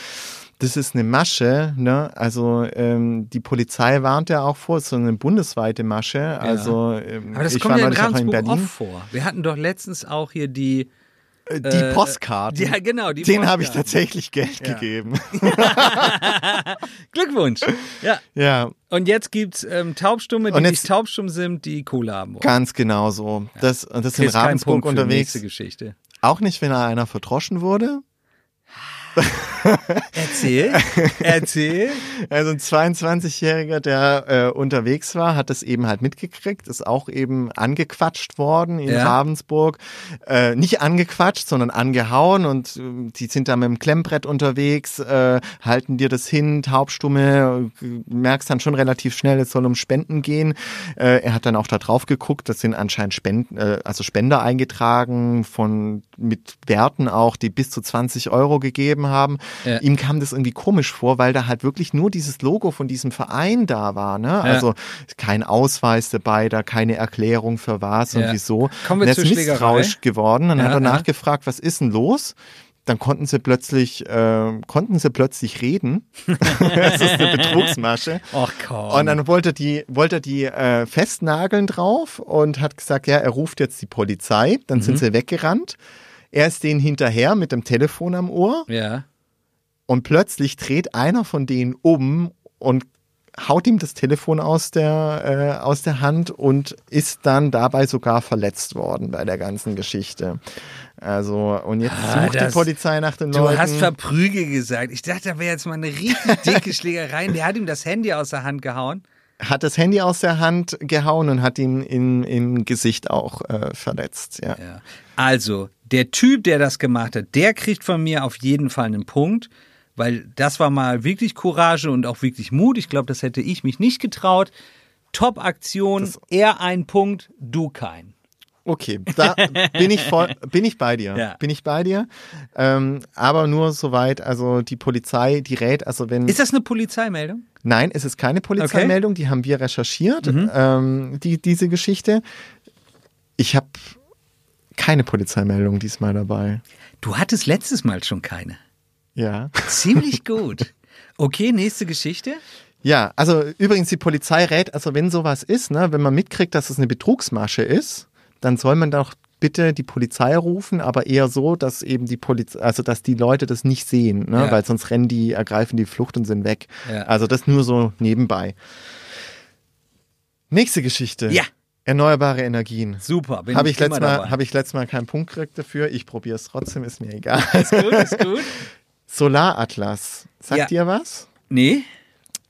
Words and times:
das 0.63 0.77
ist 0.77 0.95
eine 0.95 1.03
Masche, 1.03 1.73
ne? 1.77 2.09
Also 2.15 2.63
ähm, 2.73 3.29
die 3.29 3.39
Polizei 3.41 4.01
warnt 4.01 4.29
ja 4.29 4.41
auch 4.41 4.55
vor, 4.57 4.77
es 4.77 4.83
ist 4.85 4.89
so 4.91 4.95
eine 4.95 5.13
bundesweite 5.13 5.83
Masche. 5.83 6.39
Also 6.39 6.93
ähm, 6.93 7.33
Aber 7.35 7.43
das 7.43 7.55
ich 7.55 7.61
kommt 7.61 7.75
war 7.75 7.79
ja 7.81 7.87
in 7.87 7.97
auch 8.15 8.19
in 8.19 8.29
Berlin. 8.29 8.49
oft 8.51 8.61
vor. 8.69 9.01
Wir 9.11 9.25
hatten 9.25 9.43
doch 9.43 9.57
letztens 9.57 10.05
auch 10.05 10.31
hier 10.31 10.47
die. 10.47 10.89
Äh, 11.47 11.59
Die 11.59 11.67
Äh, 11.67 11.93
Postkarten. 11.93 12.65
Ja, 12.65 12.79
genau. 12.79 13.11
Die 13.11 13.23
Den 13.23 13.45
habe 13.45 13.63
ich 13.63 13.69
tatsächlich 13.71 14.31
Geld 14.31 14.65
Ja. 14.65 14.73
gegeben. 14.73 15.19
Glückwunsch. 17.11 17.61
Ja. 18.01 18.19
ja, 18.33 18.71
Und 18.89 19.07
jetzt 19.07 19.31
gibt's 19.31 19.63
ähm, 19.69 19.95
Taubstumme, 19.95 20.51
die 20.51 20.61
nicht 20.61 20.85
taubstumm 20.87 21.29
sind, 21.29 21.65
die 21.65 21.83
Kohle 21.83 22.13
haben 22.13 22.33
wollen. 22.35 22.41
ganz 22.41 22.73
genau 22.73 23.11
so. 23.11 23.47
Das, 23.61 23.83
und 23.83 24.05
das 24.05 24.13
in 24.17 24.23
Kriegst 24.23 24.35
keinen 24.35 24.45
Ravensburg 24.45 24.85
unterwegs. 24.85 25.13
nächste 25.13 25.41
Geschichte. 25.41 25.95
Auch 26.21 26.39
nicht, 26.39 26.61
wenn 26.61 26.71
einer 26.71 27.05
verdroschen 27.05 27.59
wurde. 27.61 27.99
Erzähl. 30.13 30.73
Erzähl. 31.19 31.89
Also 32.29 32.51
ein 32.51 32.57
22-Jähriger, 32.57 33.79
der 33.79 34.25
äh, 34.27 34.57
unterwegs 34.57 35.15
war, 35.15 35.35
hat 35.35 35.49
das 35.49 35.63
eben 35.63 35.87
halt 35.87 36.01
mitgekriegt, 36.01 36.67
ist 36.67 36.85
auch 36.85 37.09
eben 37.09 37.51
angequatscht 37.51 38.37
worden 38.37 38.79
in 38.79 38.89
Ja. 38.89 39.03
Ravensburg. 39.03 39.77
Äh, 40.27 40.55
nicht 40.55 40.81
angequatscht, 40.81 41.47
sondern 41.47 41.69
angehauen 41.69 42.45
und 42.45 42.77
äh, 42.77 43.11
die 43.11 43.27
sind 43.27 43.47
da 43.47 43.55
mit 43.55 43.67
dem 43.67 43.79
Klemmbrett 43.79 44.25
unterwegs, 44.25 44.99
äh, 44.99 45.39
halten 45.61 45.97
dir 45.97 46.09
das 46.09 46.27
hin, 46.27 46.63
taubstumme, 46.63 47.71
merkst 48.07 48.49
dann 48.49 48.59
schon 48.59 48.75
relativ 48.75 49.15
schnell, 49.15 49.39
es 49.39 49.51
soll 49.51 49.65
um 49.65 49.75
Spenden 49.75 50.21
gehen. 50.21 50.53
Äh, 50.95 51.23
er 51.23 51.33
hat 51.33 51.45
dann 51.45 51.55
auch 51.55 51.67
da 51.67 51.77
drauf 51.77 52.05
geguckt, 52.05 52.49
das 52.49 52.59
sind 52.59 52.73
anscheinend 52.73 53.13
Spenden, 53.13 53.57
äh, 53.57 53.79
also 53.83 54.03
Spender 54.03 54.41
eingetragen 54.41 55.43
von 55.43 56.03
mit 56.17 56.55
Werten 56.67 57.07
auch, 57.07 57.35
die 57.35 57.49
bis 57.49 57.69
zu 57.69 57.81
20 57.81 58.29
Euro 58.29 58.59
gegeben 58.59 59.02
haben. 59.07 59.37
Ja. 59.65 59.79
Ihm 59.79 59.95
kam 59.95 60.19
das 60.19 60.31
irgendwie 60.31 60.51
komisch 60.51 60.91
vor, 60.91 61.17
weil 61.17 61.33
da 61.33 61.47
halt 61.47 61.63
wirklich 61.63 61.93
nur 61.93 62.09
dieses 62.11 62.41
Logo 62.41 62.71
von 62.71 62.87
diesem 62.87 63.11
Verein 63.11 63.65
da 63.65 63.95
war. 63.95 64.19
Ne? 64.19 64.41
Also 64.41 64.73
kein 65.17 65.43
Ausweis 65.43 66.09
dabei, 66.09 66.49
da 66.49 66.63
keine 66.63 66.95
Erklärung 66.95 67.57
für 67.57 67.81
was 67.81 68.15
und 68.15 68.21
Ja. 68.21 68.31
wieso. 68.33 68.69
Kommen 68.87 69.01
wir 69.01 69.07
und 69.09 69.17
er 69.17 69.23
ist 69.23 69.35
misstrauisch 69.35 70.01
geworden. 70.01 70.49
Dann 70.49 70.57
Ja, 70.59 70.65
hat 70.65 70.71
er 70.71 70.75
ja. 70.75 70.79
nachgefragt, 70.79 71.47
was 71.47 71.59
ist 71.59 71.81
denn 71.81 71.91
los? 71.91 72.35
Dann 72.85 72.99
konnten 72.99 73.25
sie 73.25 73.39
plötzlich, 73.39 74.05
äh, 74.09 74.59
konnten 74.67 74.99
sie 74.99 75.09
plötzlich 75.09 75.61
reden. 75.61 76.05
das 76.59 76.99
ist 76.99 77.13
eine 77.13 77.37
Betrugsmasche. 77.37 78.19
Ach 78.33 78.51
komm. 78.67 78.89
Und 78.99 79.05
dann 79.05 79.25
wollte 79.25 79.49
er 79.49 79.53
die, 79.53 79.85
wollte 79.87 80.19
die 80.19 80.43
äh, 80.43 80.85
festnageln 80.85 81.65
drauf 81.65 82.19
und 82.19 82.59
hat 82.59 82.75
gesagt, 82.75 83.07
ja, 83.07 83.15
er 83.19 83.29
ruft 83.29 83.61
jetzt 83.61 83.81
die 83.81 83.85
Polizei. 83.85 84.57
Dann 84.67 84.79
Mhm. 84.79 84.81
sind 84.83 84.99
sie 84.99 85.13
weggerannt. 85.13 85.75
Er 86.33 86.47
ist 86.47 86.63
denen 86.63 86.79
hinterher 86.79 87.35
mit 87.35 87.51
dem 87.51 87.63
Telefon 87.63 88.15
am 88.15 88.29
Ohr 88.29 88.65
ja. 88.67 89.03
und 89.85 90.01
plötzlich 90.03 90.55
dreht 90.57 90.95
einer 90.95 91.23
von 91.25 91.45
denen 91.45 91.75
um 91.81 92.31
und 92.57 92.85
haut 93.47 93.67
ihm 93.67 93.77
das 93.79 93.93
Telefon 93.93 94.39
aus 94.39 94.71
der, 94.71 95.57
äh, 95.59 95.63
aus 95.63 95.81
der 95.83 96.01
Hand 96.01 96.31
und 96.31 96.75
ist 96.89 97.19
dann 97.23 97.51
dabei 97.51 97.85
sogar 97.87 98.21
verletzt 98.21 98.73
worden 98.75 99.11
bei 99.11 99.25
der 99.25 99.37
ganzen 99.37 99.75
Geschichte. 99.75 100.39
Also, 100.97 101.59
und 101.65 101.81
jetzt 101.81 101.93
Ah, 101.93 102.23
sucht 102.23 102.35
die 102.35 102.39
das- 102.39 102.53
Polizei 102.53 102.99
nach 102.99 103.17
den 103.17 103.31
Du 103.31 103.39
Leuten. 103.39 103.59
hast 103.59 103.75
Verprügel 103.75 104.45
gesagt. 104.49 104.91
Ich 104.91 105.01
dachte, 105.03 105.29
da 105.29 105.39
wäre 105.39 105.51
jetzt 105.53 105.65
mal 105.65 105.73
eine 105.73 105.87
richtig 105.87 106.41
dicke 106.45 106.73
Schlägerei. 106.73 107.27
Der 107.27 107.45
hat 107.45 107.57
ihm 107.57 107.65
das 107.65 107.85
Handy 107.85 108.13
aus 108.13 108.29
der 108.29 108.43
Hand 108.43 108.61
gehauen. 108.61 109.03
hat 109.39 109.63
das 109.63 109.77
Handy 109.77 109.99
aus 110.01 110.19
der 110.19 110.39
Hand 110.39 110.77
gehauen 110.79 111.29
und 111.29 111.41
hat 111.41 111.59
ihn 111.59 111.81
in, 111.81 112.23
im 112.23 112.65
Gesicht 112.65 113.09
auch 113.11 113.41
äh, 113.49 113.73
verletzt. 113.73 114.41
Ja. 114.43 114.55
Ja. 114.59 114.81
Also, 115.15 115.69
der 115.91 116.11
Typ, 116.11 116.43
der 116.43 116.59
das 116.59 116.79
gemacht 116.79 117.15
hat, 117.15 117.35
der 117.35 117.53
kriegt 117.53 117.83
von 117.83 118.01
mir 118.03 118.23
auf 118.23 118.37
jeden 118.37 118.69
Fall 118.69 118.85
einen 118.85 119.05
Punkt, 119.05 119.49
weil 119.95 120.25
das 120.35 120.59
war 120.59 120.69
mal 120.69 121.03
wirklich 121.03 121.35
Courage 121.35 121.91
und 121.91 122.05
auch 122.05 122.21
wirklich 122.21 122.51
Mut. 122.51 122.77
Ich 122.77 122.89
glaube, 122.89 123.05
das 123.07 123.21
hätte 123.21 123.41
ich 123.41 123.63
mich 123.63 123.79
nicht 123.79 124.01
getraut. 124.01 124.51
Top-Aktion, 125.11 126.09
er 126.29 126.59
ein 126.61 126.85
Punkt, 126.87 127.29
du 127.39 127.69
kein. 127.69 128.13
Okay, 128.65 128.99
da 129.17 129.35
bin 129.77 129.91
ich 129.91 130.01
voll, 130.01 130.33
bin 130.51 130.63
ich 130.63 130.77
bei 130.77 130.95
dir, 130.95 131.15
Ja. 131.17 131.35
bin 131.37 131.49
ich 131.49 131.63
bei 131.63 131.83
dir. 131.83 132.07
Ähm, 132.55 133.01
aber 133.13 133.45
nur 133.45 133.73
soweit, 133.73 134.21
also 134.21 134.61
die 134.61 134.77
Polizei, 134.77 135.41
die 135.41 135.55
rät, 135.55 135.85
also 135.85 136.09
wenn 136.09 136.27
Ist 136.27 136.39
das 136.39 136.51
eine 136.51 136.61
Polizeimeldung? 136.61 137.43
Nein, 137.63 137.91
es 137.93 138.05
ist 138.05 138.17
keine 138.17 138.41
Polizeimeldung, 138.41 139.13
die 139.15 139.27
haben 139.27 139.43
wir 139.45 139.59
recherchiert, 139.59 140.27
ähm, 140.27 141.19
die, 141.21 141.41
diese 141.41 141.67
Geschichte. 141.67 142.21
Ich 143.35 143.55
habe 143.55 143.67
keine 144.77 145.03
Polizeimeldung 145.03 145.79
diesmal 145.79 146.13
dabei. 146.13 146.61
Du 147.01 147.17
hattest 147.17 147.45
letztes 147.45 147.83
Mal 147.83 148.03
schon 148.03 148.21
keine. 148.21 148.57
Ja. 149.13 149.49
Ziemlich 149.67 150.23
gut. 150.25 150.73
Okay, 151.17 151.51
nächste 151.51 151.85
Geschichte. 151.85 152.33
Ja, 152.81 153.13
also 153.15 153.43
übrigens 153.57 153.89
die 153.89 153.97
Polizei 153.97 154.45
rät, 154.45 154.73
also 154.73 154.93
wenn 154.93 155.09
sowas 155.09 155.43
ist, 155.43 155.71
ne, 155.71 155.91
wenn 155.91 156.01
man 156.01 156.13
mitkriegt, 156.13 156.53
dass 156.55 156.69
es 156.69 156.77
eine 156.77 156.87
Betrugsmasche 156.87 157.61
ist, 157.61 158.07
dann 158.41 158.57
soll 158.57 158.75
man 158.75 158.91
doch 158.91 159.13
bitte 159.39 159.73
die 159.73 159.83
Polizei 159.83 160.35
rufen, 160.37 160.81
aber 160.81 161.05
eher 161.07 161.27
so, 161.27 161.55
dass 161.55 161.81
eben 161.81 162.05
die 162.05 162.17
Polizei, 162.17 162.59
also 162.59 162.81
dass 162.83 163.01
die 163.03 163.13
Leute 163.15 163.45
das 163.45 163.63
nicht 163.63 163.87
sehen, 163.87 164.29
ne, 164.29 164.45
Ja. 164.45 164.51
weil 164.51 164.65
sonst 164.65 164.89
rennen 164.89 165.07
die, 165.07 165.31
ergreifen 165.31 165.77
die 165.77 165.85
Flucht 165.85 166.17
und 166.17 166.25
sind 166.25 166.43
weg. 166.45 166.67
Ja. 166.89 167.03
Also 167.03 167.27
das 167.27 167.47
nur 167.47 167.63
so 167.63 167.93
nebenbei. 167.99 168.55
Nächste 170.49 170.81
Geschichte. 170.81 171.29
Ja. 171.29 171.43
Erneuerbare 171.85 172.41
Energien. 172.43 172.97
Super, 172.99 173.43
bin 173.43 173.55
Habe 173.57 173.69
ich, 173.69 173.77
immer 173.79 173.89
letztes 173.89 174.01
Mal, 174.01 174.29
habe 174.29 174.43
ich 174.43 174.53
letztes 174.53 174.73
Mal 174.73 174.87
keinen 174.87 175.05
Punkt 175.05 175.29
gekriegt 175.31 175.57
dafür. 175.57 175.89
Ich 175.91 176.05
probiere 176.05 176.35
es 176.35 176.45
trotzdem, 176.45 176.83
ist 176.83 177.01
mir 177.01 177.13
egal. 177.13 177.43
Ist 177.53 177.71
gut, 177.71 177.91
ist 177.91 178.17
gut. 178.19 178.39
Solaratlas. 179.07 180.25
Sagt 180.39 180.59
Ja. 180.59 180.65
dir 180.67 180.87
was? 180.87 181.27
Nee? 181.49 181.83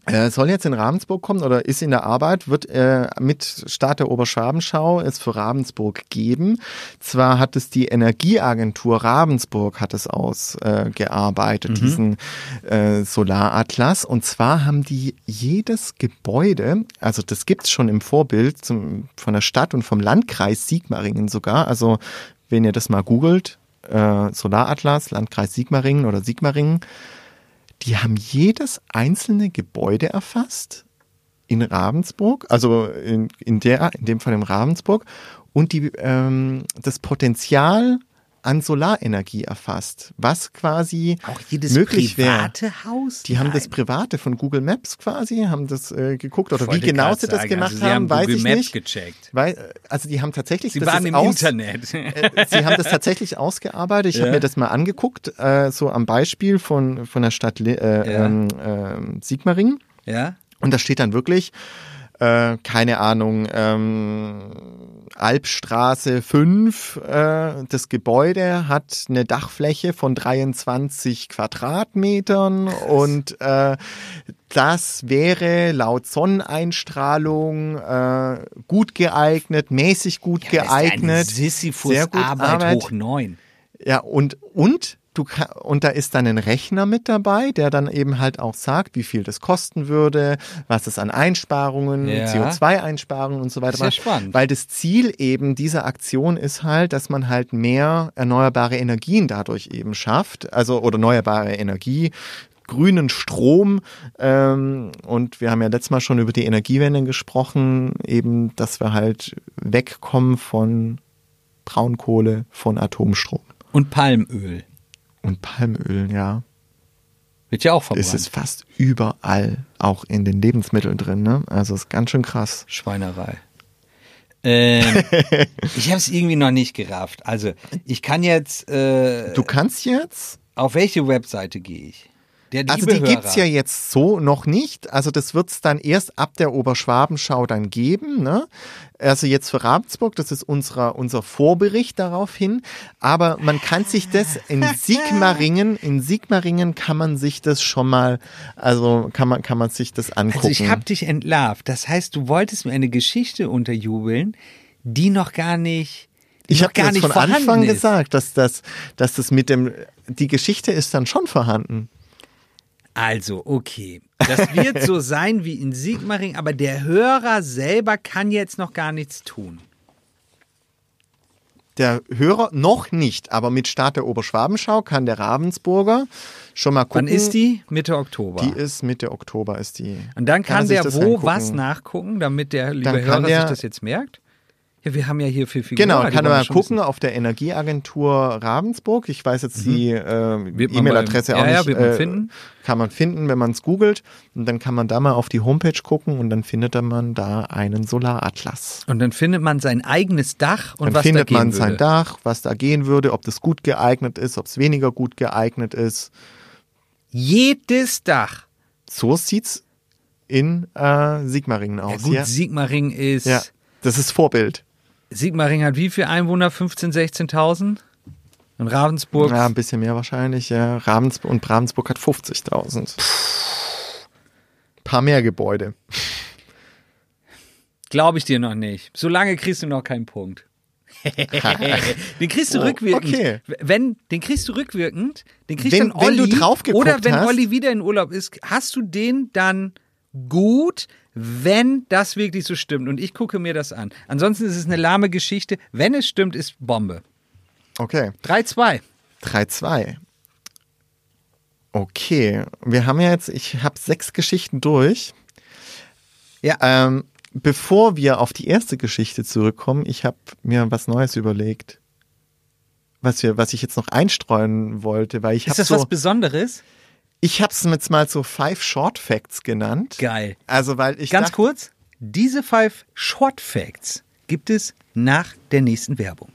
Äh, 0.05 0.31
soll 0.31 0.49
jetzt 0.49 0.65
in 0.65 0.73
Ravensburg 0.73 1.21
kommen 1.21 1.43
oder 1.43 1.65
ist 1.65 1.81
in 1.81 1.91
der 1.91 2.03
Arbeit, 2.03 2.49
wird 2.49 2.69
äh, 2.69 3.07
mit 3.21 3.63
Start 3.67 3.99
der 3.99 4.11
Oberschwabenschau 4.11 4.99
es 4.99 5.17
für 5.17 5.33
Ravensburg 5.35 6.01
geben. 6.09 6.59
Zwar 6.99 7.39
hat 7.39 7.55
es 7.55 7.69
die 7.69 7.85
Energieagentur 7.85 9.01
Ravensburg 9.01 9.79
hat 9.79 9.93
es 9.93 10.07
ausgearbeitet, 10.07 10.87
äh, 10.87 10.91
gearbeitet, 10.91 11.81
diesen 11.81 12.17
äh, 12.63 13.03
Solaratlas. 13.03 14.03
Und 14.03 14.25
zwar 14.25 14.65
haben 14.65 14.83
die 14.83 15.15
jedes 15.25 15.95
Gebäude, 15.95 16.83
also 16.99 17.21
das 17.21 17.45
gibt's 17.45 17.71
schon 17.71 17.87
im 17.87 18.01
Vorbild 18.01 18.63
zum, 18.63 19.07
von 19.15 19.33
der 19.33 19.41
Stadt 19.41 19.73
und 19.73 19.83
vom 19.83 20.01
Landkreis 20.01 20.67
Sigmaringen 20.67 21.29
sogar. 21.29 21.69
Also 21.69 21.99
wenn 22.49 22.65
ihr 22.65 22.73
das 22.73 22.89
mal 22.89 23.03
googelt, 23.03 23.57
äh, 23.89 24.33
Solaratlas, 24.33 25.11
Landkreis 25.11 25.53
Sigmaringen 25.53 26.05
oder 26.05 26.21
Sigmaringen, 26.21 26.81
die 27.83 27.97
haben 27.97 28.15
jedes 28.15 28.81
einzelne 28.91 29.49
Gebäude 29.49 30.09
erfasst 30.09 30.85
in 31.47 31.61
Ravensburg, 31.61 32.45
also 32.49 32.85
in, 32.85 33.27
in 33.39 33.59
der, 33.59 33.91
in 33.95 34.05
dem 34.05 34.19
Fall 34.19 34.33
in 34.33 34.43
Ravensburg, 34.43 35.05
und 35.51 35.71
die 35.71 35.91
ähm, 35.97 36.63
das 36.81 36.99
Potenzial 36.99 37.99
an 38.43 38.61
Solarenergie 38.61 39.45
erfasst, 39.45 40.13
was 40.17 40.53
quasi 40.53 41.17
Auch 41.25 41.39
jedes 41.49 41.73
möglich 41.73 42.17
wäre. 42.17 42.37
private 42.37 42.83
Haus? 42.85 43.23
Die 43.23 43.39
haben 43.39 43.51
das 43.51 43.63
Nein. 43.63 43.71
private 43.71 44.17
von 44.17 44.37
Google 44.37 44.61
Maps 44.61 44.97
quasi, 44.97 45.45
haben 45.49 45.67
das 45.67 45.91
äh, 45.91 46.17
geguckt 46.17 46.53
oder 46.53 46.71
wie 46.71 46.79
genau 46.79 47.13
sie 47.15 47.27
das 47.27 47.39
sagen, 47.39 47.49
gemacht 47.49 47.71
also 47.73 47.83
haben, 47.85 47.91
haben 47.93 48.09
weiß 48.09 48.21
Google 48.27 48.35
ich 48.35 48.43
Maps 48.43 48.55
nicht. 48.57 48.71
gecheckt. 48.73 49.29
Weil, 49.31 49.73
also 49.89 50.07
die 50.09 50.21
haben 50.21 50.31
tatsächlich 50.33 50.73
Sie 50.73 50.79
das 50.79 50.87
waren 50.93 51.05
im 51.05 51.15
aus, 51.15 51.41
Internet. 51.41 51.93
äh, 51.93 52.45
Sie 52.49 52.65
haben 52.65 52.75
das 52.77 52.89
tatsächlich 52.89 53.37
ausgearbeitet. 53.37 54.09
Ich 54.13 54.17
Ja. 54.17 54.23
habe 54.25 54.33
mir 54.33 54.39
das 54.39 54.57
mal 54.57 54.67
angeguckt, 54.67 55.33
äh, 55.39 55.71
so 55.71 55.89
am 55.89 56.05
Beispiel 56.05 56.59
von, 56.59 57.05
von 57.05 57.21
der 57.23 57.31
Stadt 57.31 57.59
Li- 57.59 57.71
äh, 57.73 58.11
Ja. 58.13 58.25
ähm, 58.25 58.47
ähm, 58.63 59.19
Sigmaringen. 59.23 59.79
ja? 60.05 60.35
Und 60.59 60.73
da 60.73 60.79
steht 60.79 60.99
dann 60.99 61.11
wirklich, 61.11 61.51
äh, 62.19 62.57
keine 62.63 62.99
Ahnung, 62.99 63.47
ähm, 63.51 64.51
Alpstraße 65.15 66.21
5, 66.21 66.97
äh, 66.97 67.63
das 67.69 67.89
Gebäude 67.89 68.67
hat 68.67 69.05
eine 69.09 69.25
Dachfläche 69.25 69.93
von 69.93 70.15
23 70.15 71.29
Quadratmetern 71.29 72.67
und 72.67 73.39
äh, 73.39 73.77
das 74.49 75.07
wäre 75.07 75.71
laut 75.71 76.07
Sonneneinstrahlung 76.07 77.77
äh, 77.77 78.45
gut 78.67 78.95
geeignet, 78.95 79.71
mäßig 79.71 80.19
gut 80.19 80.49
geeignet. 80.49 81.27
Sisyphus 81.27 81.91
sehr 81.91 82.07
gut 82.07 82.23
Arbeit, 82.23 82.49
Arbeit. 82.49 82.75
hoch 82.75 82.91
neun. 82.91 83.37
Ja, 83.85 83.99
und, 83.99 84.37
und 84.53 84.97
du 85.13 85.25
und 85.61 85.83
da 85.83 85.89
ist 85.89 86.15
dann 86.15 86.27
ein 86.27 86.37
Rechner 86.37 86.85
mit 86.85 87.07
dabei, 87.09 87.51
der 87.51 87.69
dann 87.69 87.87
eben 87.87 88.19
halt 88.19 88.39
auch 88.39 88.53
sagt, 88.53 88.95
wie 88.95 89.03
viel 89.03 89.23
das 89.23 89.39
kosten 89.39 89.87
würde, 89.87 90.37
was 90.67 90.87
es 90.87 90.97
an 90.99 91.11
Einsparungen, 91.11 92.07
Ja. 92.07 92.25
CO2-Einsparungen 92.25 93.41
und 93.41 93.51
so 93.51 93.61
weiter 93.61 93.77
Sehr 93.77 93.87
macht. 93.87 93.95
spannend. 93.95 94.33
Weil 94.33 94.47
das 94.47 94.67
Ziel 94.67 95.13
eben 95.17 95.55
dieser 95.55 95.85
Aktion 95.85 96.37
ist 96.37 96.63
halt, 96.63 96.93
dass 96.93 97.09
man 97.09 97.29
halt 97.29 97.53
mehr 97.53 98.11
erneuerbare 98.15 98.77
Energien 98.77 99.27
dadurch 99.27 99.69
eben 99.71 99.93
schafft, 99.93 100.53
also 100.53 100.81
oder 100.81 100.95
erneuerbare 100.95 101.53
Energie, 101.53 102.11
grünen 102.67 103.09
Strom 103.09 103.81
ähm, 104.19 104.91
und 105.05 105.41
wir 105.41 105.51
haben 105.51 105.61
ja 105.61 105.67
letztes 105.67 105.89
Mal 105.89 105.99
schon 106.01 106.19
über 106.19 106.31
die 106.31 106.45
Energiewende 106.45 107.03
gesprochen, 107.03 107.93
eben, 108.05 108.55
dass 108.55 108.79
wir 108.79 108.93
halt 108.93 109.35
wegkommen 109.57 110.37
von 110.37 110.99
Braunkohle, 111.65 112.45
von 112.49 112.77
Atomstrom. 112.77 113.41
Und 113.71 113.89
Palmöl. 113.89 114.63
Und 115.23 115.41
Palmöl, 115.41 116.11
ja, 116.11 116.43
Wird 117.49 117.63
ja 117.63 117.73
auch 117.73 117.81
verbrannt. 117.83 118.05
ist 118.05 118.13
es 118.13 118.27
fast 118.27 118.65
überall, 118.77 119.65
auch 119.79 120.03
in 120.03 120.25
den 120.25 120.41
Lebensmitteln 120.41 120.97
drin, 120.97 121.23
ne? 121.23 121.43
Also 121.47 121.73
ist 121.75 121.89
ganz 121.89 122.11
schön 122.11 122.21
krass. 122.21 122.65
Schweinerei. 122.67 123.37
Ähm, 124.43 124.83
ich 125.77 125.87
habe 125.87 125.97
es 125.97 126.09
irgendwie 126.09 126.35
noch 126.35 126.51
nicht 126.51 126.73
gerafft. 126.75 127.25
Also, 127.25 127.53
ich 127.85 128.01
kann 128.01 128.23
jetzt. 128.23 128.69
Äh, 128.69 129.33
Du 129.33 129.43
kannst 129.43 129.85
jetzt, 129.85 130.39
auf 130.55 130.75
welche 130.75 131.07
Webseite 131.07 131.61
gehe 131.61 131.87
ich? 131.87 132.09
Der 132.53 132.65
also 132.67 132.85
die 132.85 133.01
gibt's 133.01 133.35
Hörer. 133.35 133.45
ja 133.47 133.51
jetzt 133.51 133.91
so 133.91 134.19
noch 134.19 134.45
nicht. 134.45 134.93
Also 134.93 135.09
das 135.09 135.33
wird's 135.33 135.59
dann 135.61 135.79
erst 135.79 136.19
ab 136.19 136.35
der 136.37 136.53
Oberschwabenschau 136.53 137.47
dann 137.47 137.71
geben, 137.71 138.21
ne? 138.21 138.47
Also 138.99 139.25
jetzt 139.27 139.49
für 139.49 139.63
Ravensburg, 139.63 140.15
das 140.15 140.31
ist 140.31 140.43
unser, 140.43 140.95
unser 140.95 141.23
Vorbericht 141.23 141.97
darauf 141.97 142.35
hin. 142.35 142.61
Aber 142.99 143.37
man 143.41 143.59
kann 143.59 143.85
sich 143.85 144.09
das 144.09 144.39
in 144.47 144.63
Sigmaringen, 144.77 145.77
in 145.77 146.01
Sigmaringen 146.01 146.75
kann 146.75 146.95
man 146.95 147.17
sich 147.17 147.41
das 147.41 147.61
schon 147.61 147.87
mal, 147.87 148.19
also 148.55 149.09
kann 149.11 149.27
man, 149.27 149.41
kann 149.41 149.57
man 149.57 149.71
sich 149.71 149.91
das 149.91 150.11
angucken. 150.11 150.47
Also, 150.47 150.63
ich 150.63 150.69
habe 150.69 150.85
dich 150.85 151.03
entlarvt. 151.03 151.67
Das 151.67 151.87
heißt, 151.87 152.15
du 152.15 152.27
wolltest 152.27 152.65
mir 152.65 152.71
eine 152.71 152.87
Geschichte 152.87 153.49
unterjubeln, 153.49 154.37
die 154.83 155.09
noch 155.09 155.33
gar 155.33 155.57
nicht. 155.57 156.07
Ich 156.47 156.61
habe 156.61 156.73
gar 156.73 156.91
nicht 156.91 157.05
von 157.05 157.11
Anfang 157.11 157.63
ist. 157.63 157.73
gesagt, 157.73 158.13
dass 158.13 158.33
das, 158.33 158.61
dass 158.95 159.13
das 159.13 159.31
mit 159.31 159.49
dem, 159.49 159.71
die 160.07 160.27
Geschichte 160.27 160.71
ist 160.71 160.93
dann 160.93 161.07
schon 161.07 161.25
vorhanden. 161.25 161.89
Also, 162.93 163.41
okay. 163.45 164.01
Das 164.19 164.53
wird 164.55 164.83
so 164.83 164.99
sein 164.99 165.43
wie 165.45 165.55
in 165.55 165.73
Sigmaring, 165.73 166.35
aber 166.35 166.53
der 166.53 166.83
Hörer 166.83 167.41
selber 167.41 167.97
kann 167.97 168.31
jetzt 168.31 168.57
noch 168.57 168.73
gar 168.73 168.91
nichts 168.91 169.23
tun. 169.23 169.59
Der 171.77 172.01
Hörer 172.15 172.49
noch 172.51 172.91
nicht, 172.91 173.31
aber 173.31 173.49
mit 173.49 173.67
Start 173.67 173.95
der 173.95 174.05
Oberschwabenschau 174.05 174.83
kann 174.83 175.07
der 175.07 175.17
Ravensburger 175.17 176.05
schon 176.53 176.75
mal 176.75 176.83
gucken. 176.85 177.07
Wann 177.07 177.13
ist 177.13 177.33
die? 177.33 177.63
Mitte 177.67 177.97
Oktober. 177.97 178.43
Die 178.43 178.51
ist 178.59 178.83
Mitte 178.83 179.11
Oktober 179.11 179.57
ist 179.57 179.79
die. 179.79 179.97
Und 180.15 180.27
dann 180.27 180.43
kann, 180.43 180.67
sich 180.67 180.79
der 180.79 180.93
wo 180.93 181.23
was 181.23 181.51
nachgucken, 181.51 182.19
damit 182.19 182.53
der 182.53 182.75
liebe 182.75 182.91
Hörer 183.01 183.05
kann 183.13 183.23
der- 183.23 183.41
sich 183.41 183.49
das 183.49 183.61
jetzt 183.63 183.81
merkt? 183.81 184.19
Ja, 184.85 184.93
wir 184.93 185.07
haben 185.07 185.21
ja 185.21 185.27
hier 185.27 185.47
viel 185.47 185.63
Figuren. 185.63 185.87
Genau, 185.87 186.01
kann 186.09 186.43
schon 186.45 186.53
gucken 186.55 186.79
auf 186.79 186.99
der 186.99 187.15
Energieagentur 187.15 188.11
Ravensburg. 188.41 189.07
Ich 189.07 189.23
weiß 189.23 189.41
jetzt 189.43 189.63
die 189.65 189.91
äh, 189.91 190.37
man 190.37 190.59
E-Mail-Adresse 190.59 191.37
auch 191.37 191.39
ja, 191.45 191.51
ja, 191.51 191.57
nicht. 191.59 191.67
wird 191.67 191.79
man 191.79 191.89
äh, 191.89 191.93
finden. 191.93 192.31
Kann 192.63 192.77
man 192.77 192.89
finden, 192.89 193.29
wenn 193.29 193.37
man 193.37 193.51
es 193.51 193.61
googelt. 193.61 194.03
Und 194.35 194.45
dann 194.45 194.59
kann 194.59 194.73
man 194.73 194.89
da 194.89 194.99
mal 194.99 195.13
auf 195.13 195.29
die 195.29 195.39
Homepage 195.39 195.81
gucken 195.81 196.19
und 196.19 196.29
dann 196.29 196.43
findet 196.43 196.75
man 196.81 197.13
da 197.13 197.41
einen 197.43 197.87
Solaratlas. 197.87 198.81
Und 198.87 198.99
dann 198.99 199.13
findet 199.13 199.41
man 199.41 199.59
sein 199.61 199.85
eigenes 199.85 200.37
Dach 200.37 200.75
und 200.77 200.87
Dann 200.87 200.95
was 200.95 201.03
findet 201.03 201.21
da 201.21 201.25
gehen 201.29 201.37
man 201.37 201.51
sein. 201.53 201.77
Dach, 201.77 202.17
was 202.23 202.41
da 202.41 202.53
gehen 202.53 202.85
würde, 202.85 203.13
ob 203.13 203.21
das 203.21 203.39
gut 203.39 203.63
geeignet 203.63 204.17
ist, 204.17 204.37
ob 204.37 204.47
es 204.47 204.57
weniger 204.57 204.91
gut 204.91 205.15
geeignet 205.15 205.73
ist. 205.73 206.11
Jedes 207.09 208.03
Dach. 208.03 208.47
So 208.89 209.15
sieht's 209.15 209.63
in 210.27 210.67
äh, 210.75 211.25
Sigmaringen 211.25 211.77
Ja, 211.77 211.85
aus. 211.85 212.03
gut, 212.03 212.13
Ja, 212.15 212.25
Sigmaring 212.25 212.91
ist. 212.91 213.25
ja, 213.25 213.41
das 213.81 213.97
ist 213.97 214.11
Vorbild. 214.11 214.65
Sigmaring 215.13 215.63
hat 215.63 215.75
wie 215.75 215.89
viel 215.89 216.05
Einwohner? 216.05 216.49
15.000, 216.49 216.93
16.000? 217.31 217.77
Und 218.57 218.67
Ravensburg? 218.67 219.31
Ja, 219.31 219.45
ein 219.45 219.53
bisschen 219.53 219.79
mehr 219.79 219.95
wahrscheinlich. 219.95 220.49
Ja. 220.49 220.77
Ravensburg 220.77 221.31
und 221.31 221.49
Ravensburg 221.49 221.89
hat 221.89 221.97
50.000. 221.99 222.95
Paar 224.83 225.01
mehr 225.01 225.21
Gebäude. 225.23 225.73
Glaube 227.89 228.17
ich 228.17 228.25
dir 228.25 228.39
noch 228.39 228.55
nicht. 228.55 228.91
Solange 228.95 229.35
kriegst 229.35 229.63
du 229.63 229.67
noch 229.67 229.83
keinen 229.83 230.05
Punkt. 230.05 230.45
den 232.19 232.29
kriegst 232.29 232.53
du 232.53 232.59
Oh, 232.59 232.63
rückwirkend. 232.63 233.13
okay. 233.13 233.39
Wenn, 233.59 233.97
den 234.11 234.19
kriegst 234.21 234.47
du 234.47 234.53
rückwirkend, 234.53 235.25
den 235.49 235.57
kriegst 235.57 235.73
Wenn- 235.77 235.89
dann 235.89 235.91
Olli. 235.97 236.19
wenn 236.19 236.29
du 236.29 236.35
drauf 236.37 236.61
Oder 236.73 237.03
wenn 237.03 237.15
hast. 237.15 237.27
Olli 237.27 237.49
wieder 237.51 237.71
in 237.71 237.81
Urlaub 237.81 238.11
ist, 238.11 238.37
hast 238.43 238.75
du 238.75 238.81
den 238.83 239.29
dann 239.33 239.73
gut, 240.29 240.87
wenn 241.13 241.85
das 241.89 242.15
wirklich 242.15 242.45
so 242.45 242.55
stimmt. 242.55 242.87
Und 242.89 242.99
ich 242.99 243.13
gucke 243.13 243.39
mir 243.39 243.53
das 243.53 243.73
an. 243.73 243.91
Ansonsten 244.07 244.45
ist 244.45 244.55
es 244.55 244.65
eine 244.65 244.75
lahme 244.75 245.09
Geschichte. 245.09 245.57
Wenn 245.71 245.93
es 245.93 246.07
stimmt, 246.07 246.35
ist 246.35 246.55
Bombe. 246.59 247.03
Okay. 247.77 248.11
3-2. 248.23 248.81
3-2. 249.23 249.95
Okay, 251.71 252.45
wir 252.63 252.85
haben 252.85 253.01
ja 253.01 253.09
jetzt, 253.09 253.29
ich 253.29 253.63
habe 253.63 253.79
sechs 253.79 254.13
Geschichten 254.13 254.61
durch. 254.61 255.13
Ja. 256.43 256.57
Ähm, 256.61 257.05
bevor 257.33 257.97
wir 257.97 258.19
auf 258.19 258.31
die 258.31 258.47
erste 258.47 258.77
Geschichte 258.77 259.23
zurückkommen, 259.23 259.83
ich 259.87 260.05
habe 260.05 260.17
mir 260.43 260.69
was 260.69 260.87
Neues 260.87 261.15
überlegt, 261.15 261.79
was 263.01 263.23
wir, 263.23 263.37
was 263.37 263.53
ich 263.53 263.61
jetzt 263.63 263.75
noch 263.75 263.87
einstreuen 263.87 264.83
wollte, 264.83 265.23
weil 265.23 265.35
ich 265.35 265.47
Ist 265.47 265.53
habe 265.53 265.57
das 265.57 265.67
so, 265.69 265.75
was 265.75 265.85
Besonderes? 265.87 266.63
Ich 267.23 267.41
habe 267.41 267.53
es 267.53 267.63
jetzt 267.63 267.89
mal 267.89 268.05
so 268.09 268.21
Five 268.21 268.61
Short 268.61 268.99
Facts 268.99 269.43
genannt. 269.43 269.95
Geil. 269.97 270.35
Also 270.45 270.77
weil 270.77 270.99
ich 270.99 271.09
Ganz 271.09 271.27
dachte, 271.27 271.35
kurz, 271.37 271.71
diese 272.01 272.43
five 272.43 272.85
Short 272.93 273.39
Facts 273.39 274.03
gibt 274.27 274.49
es 274.49 274.73
nach 274.93 275.33
der 275.51 275.61
nächsten 275.61 275.97
Werbung. 275.97 276.33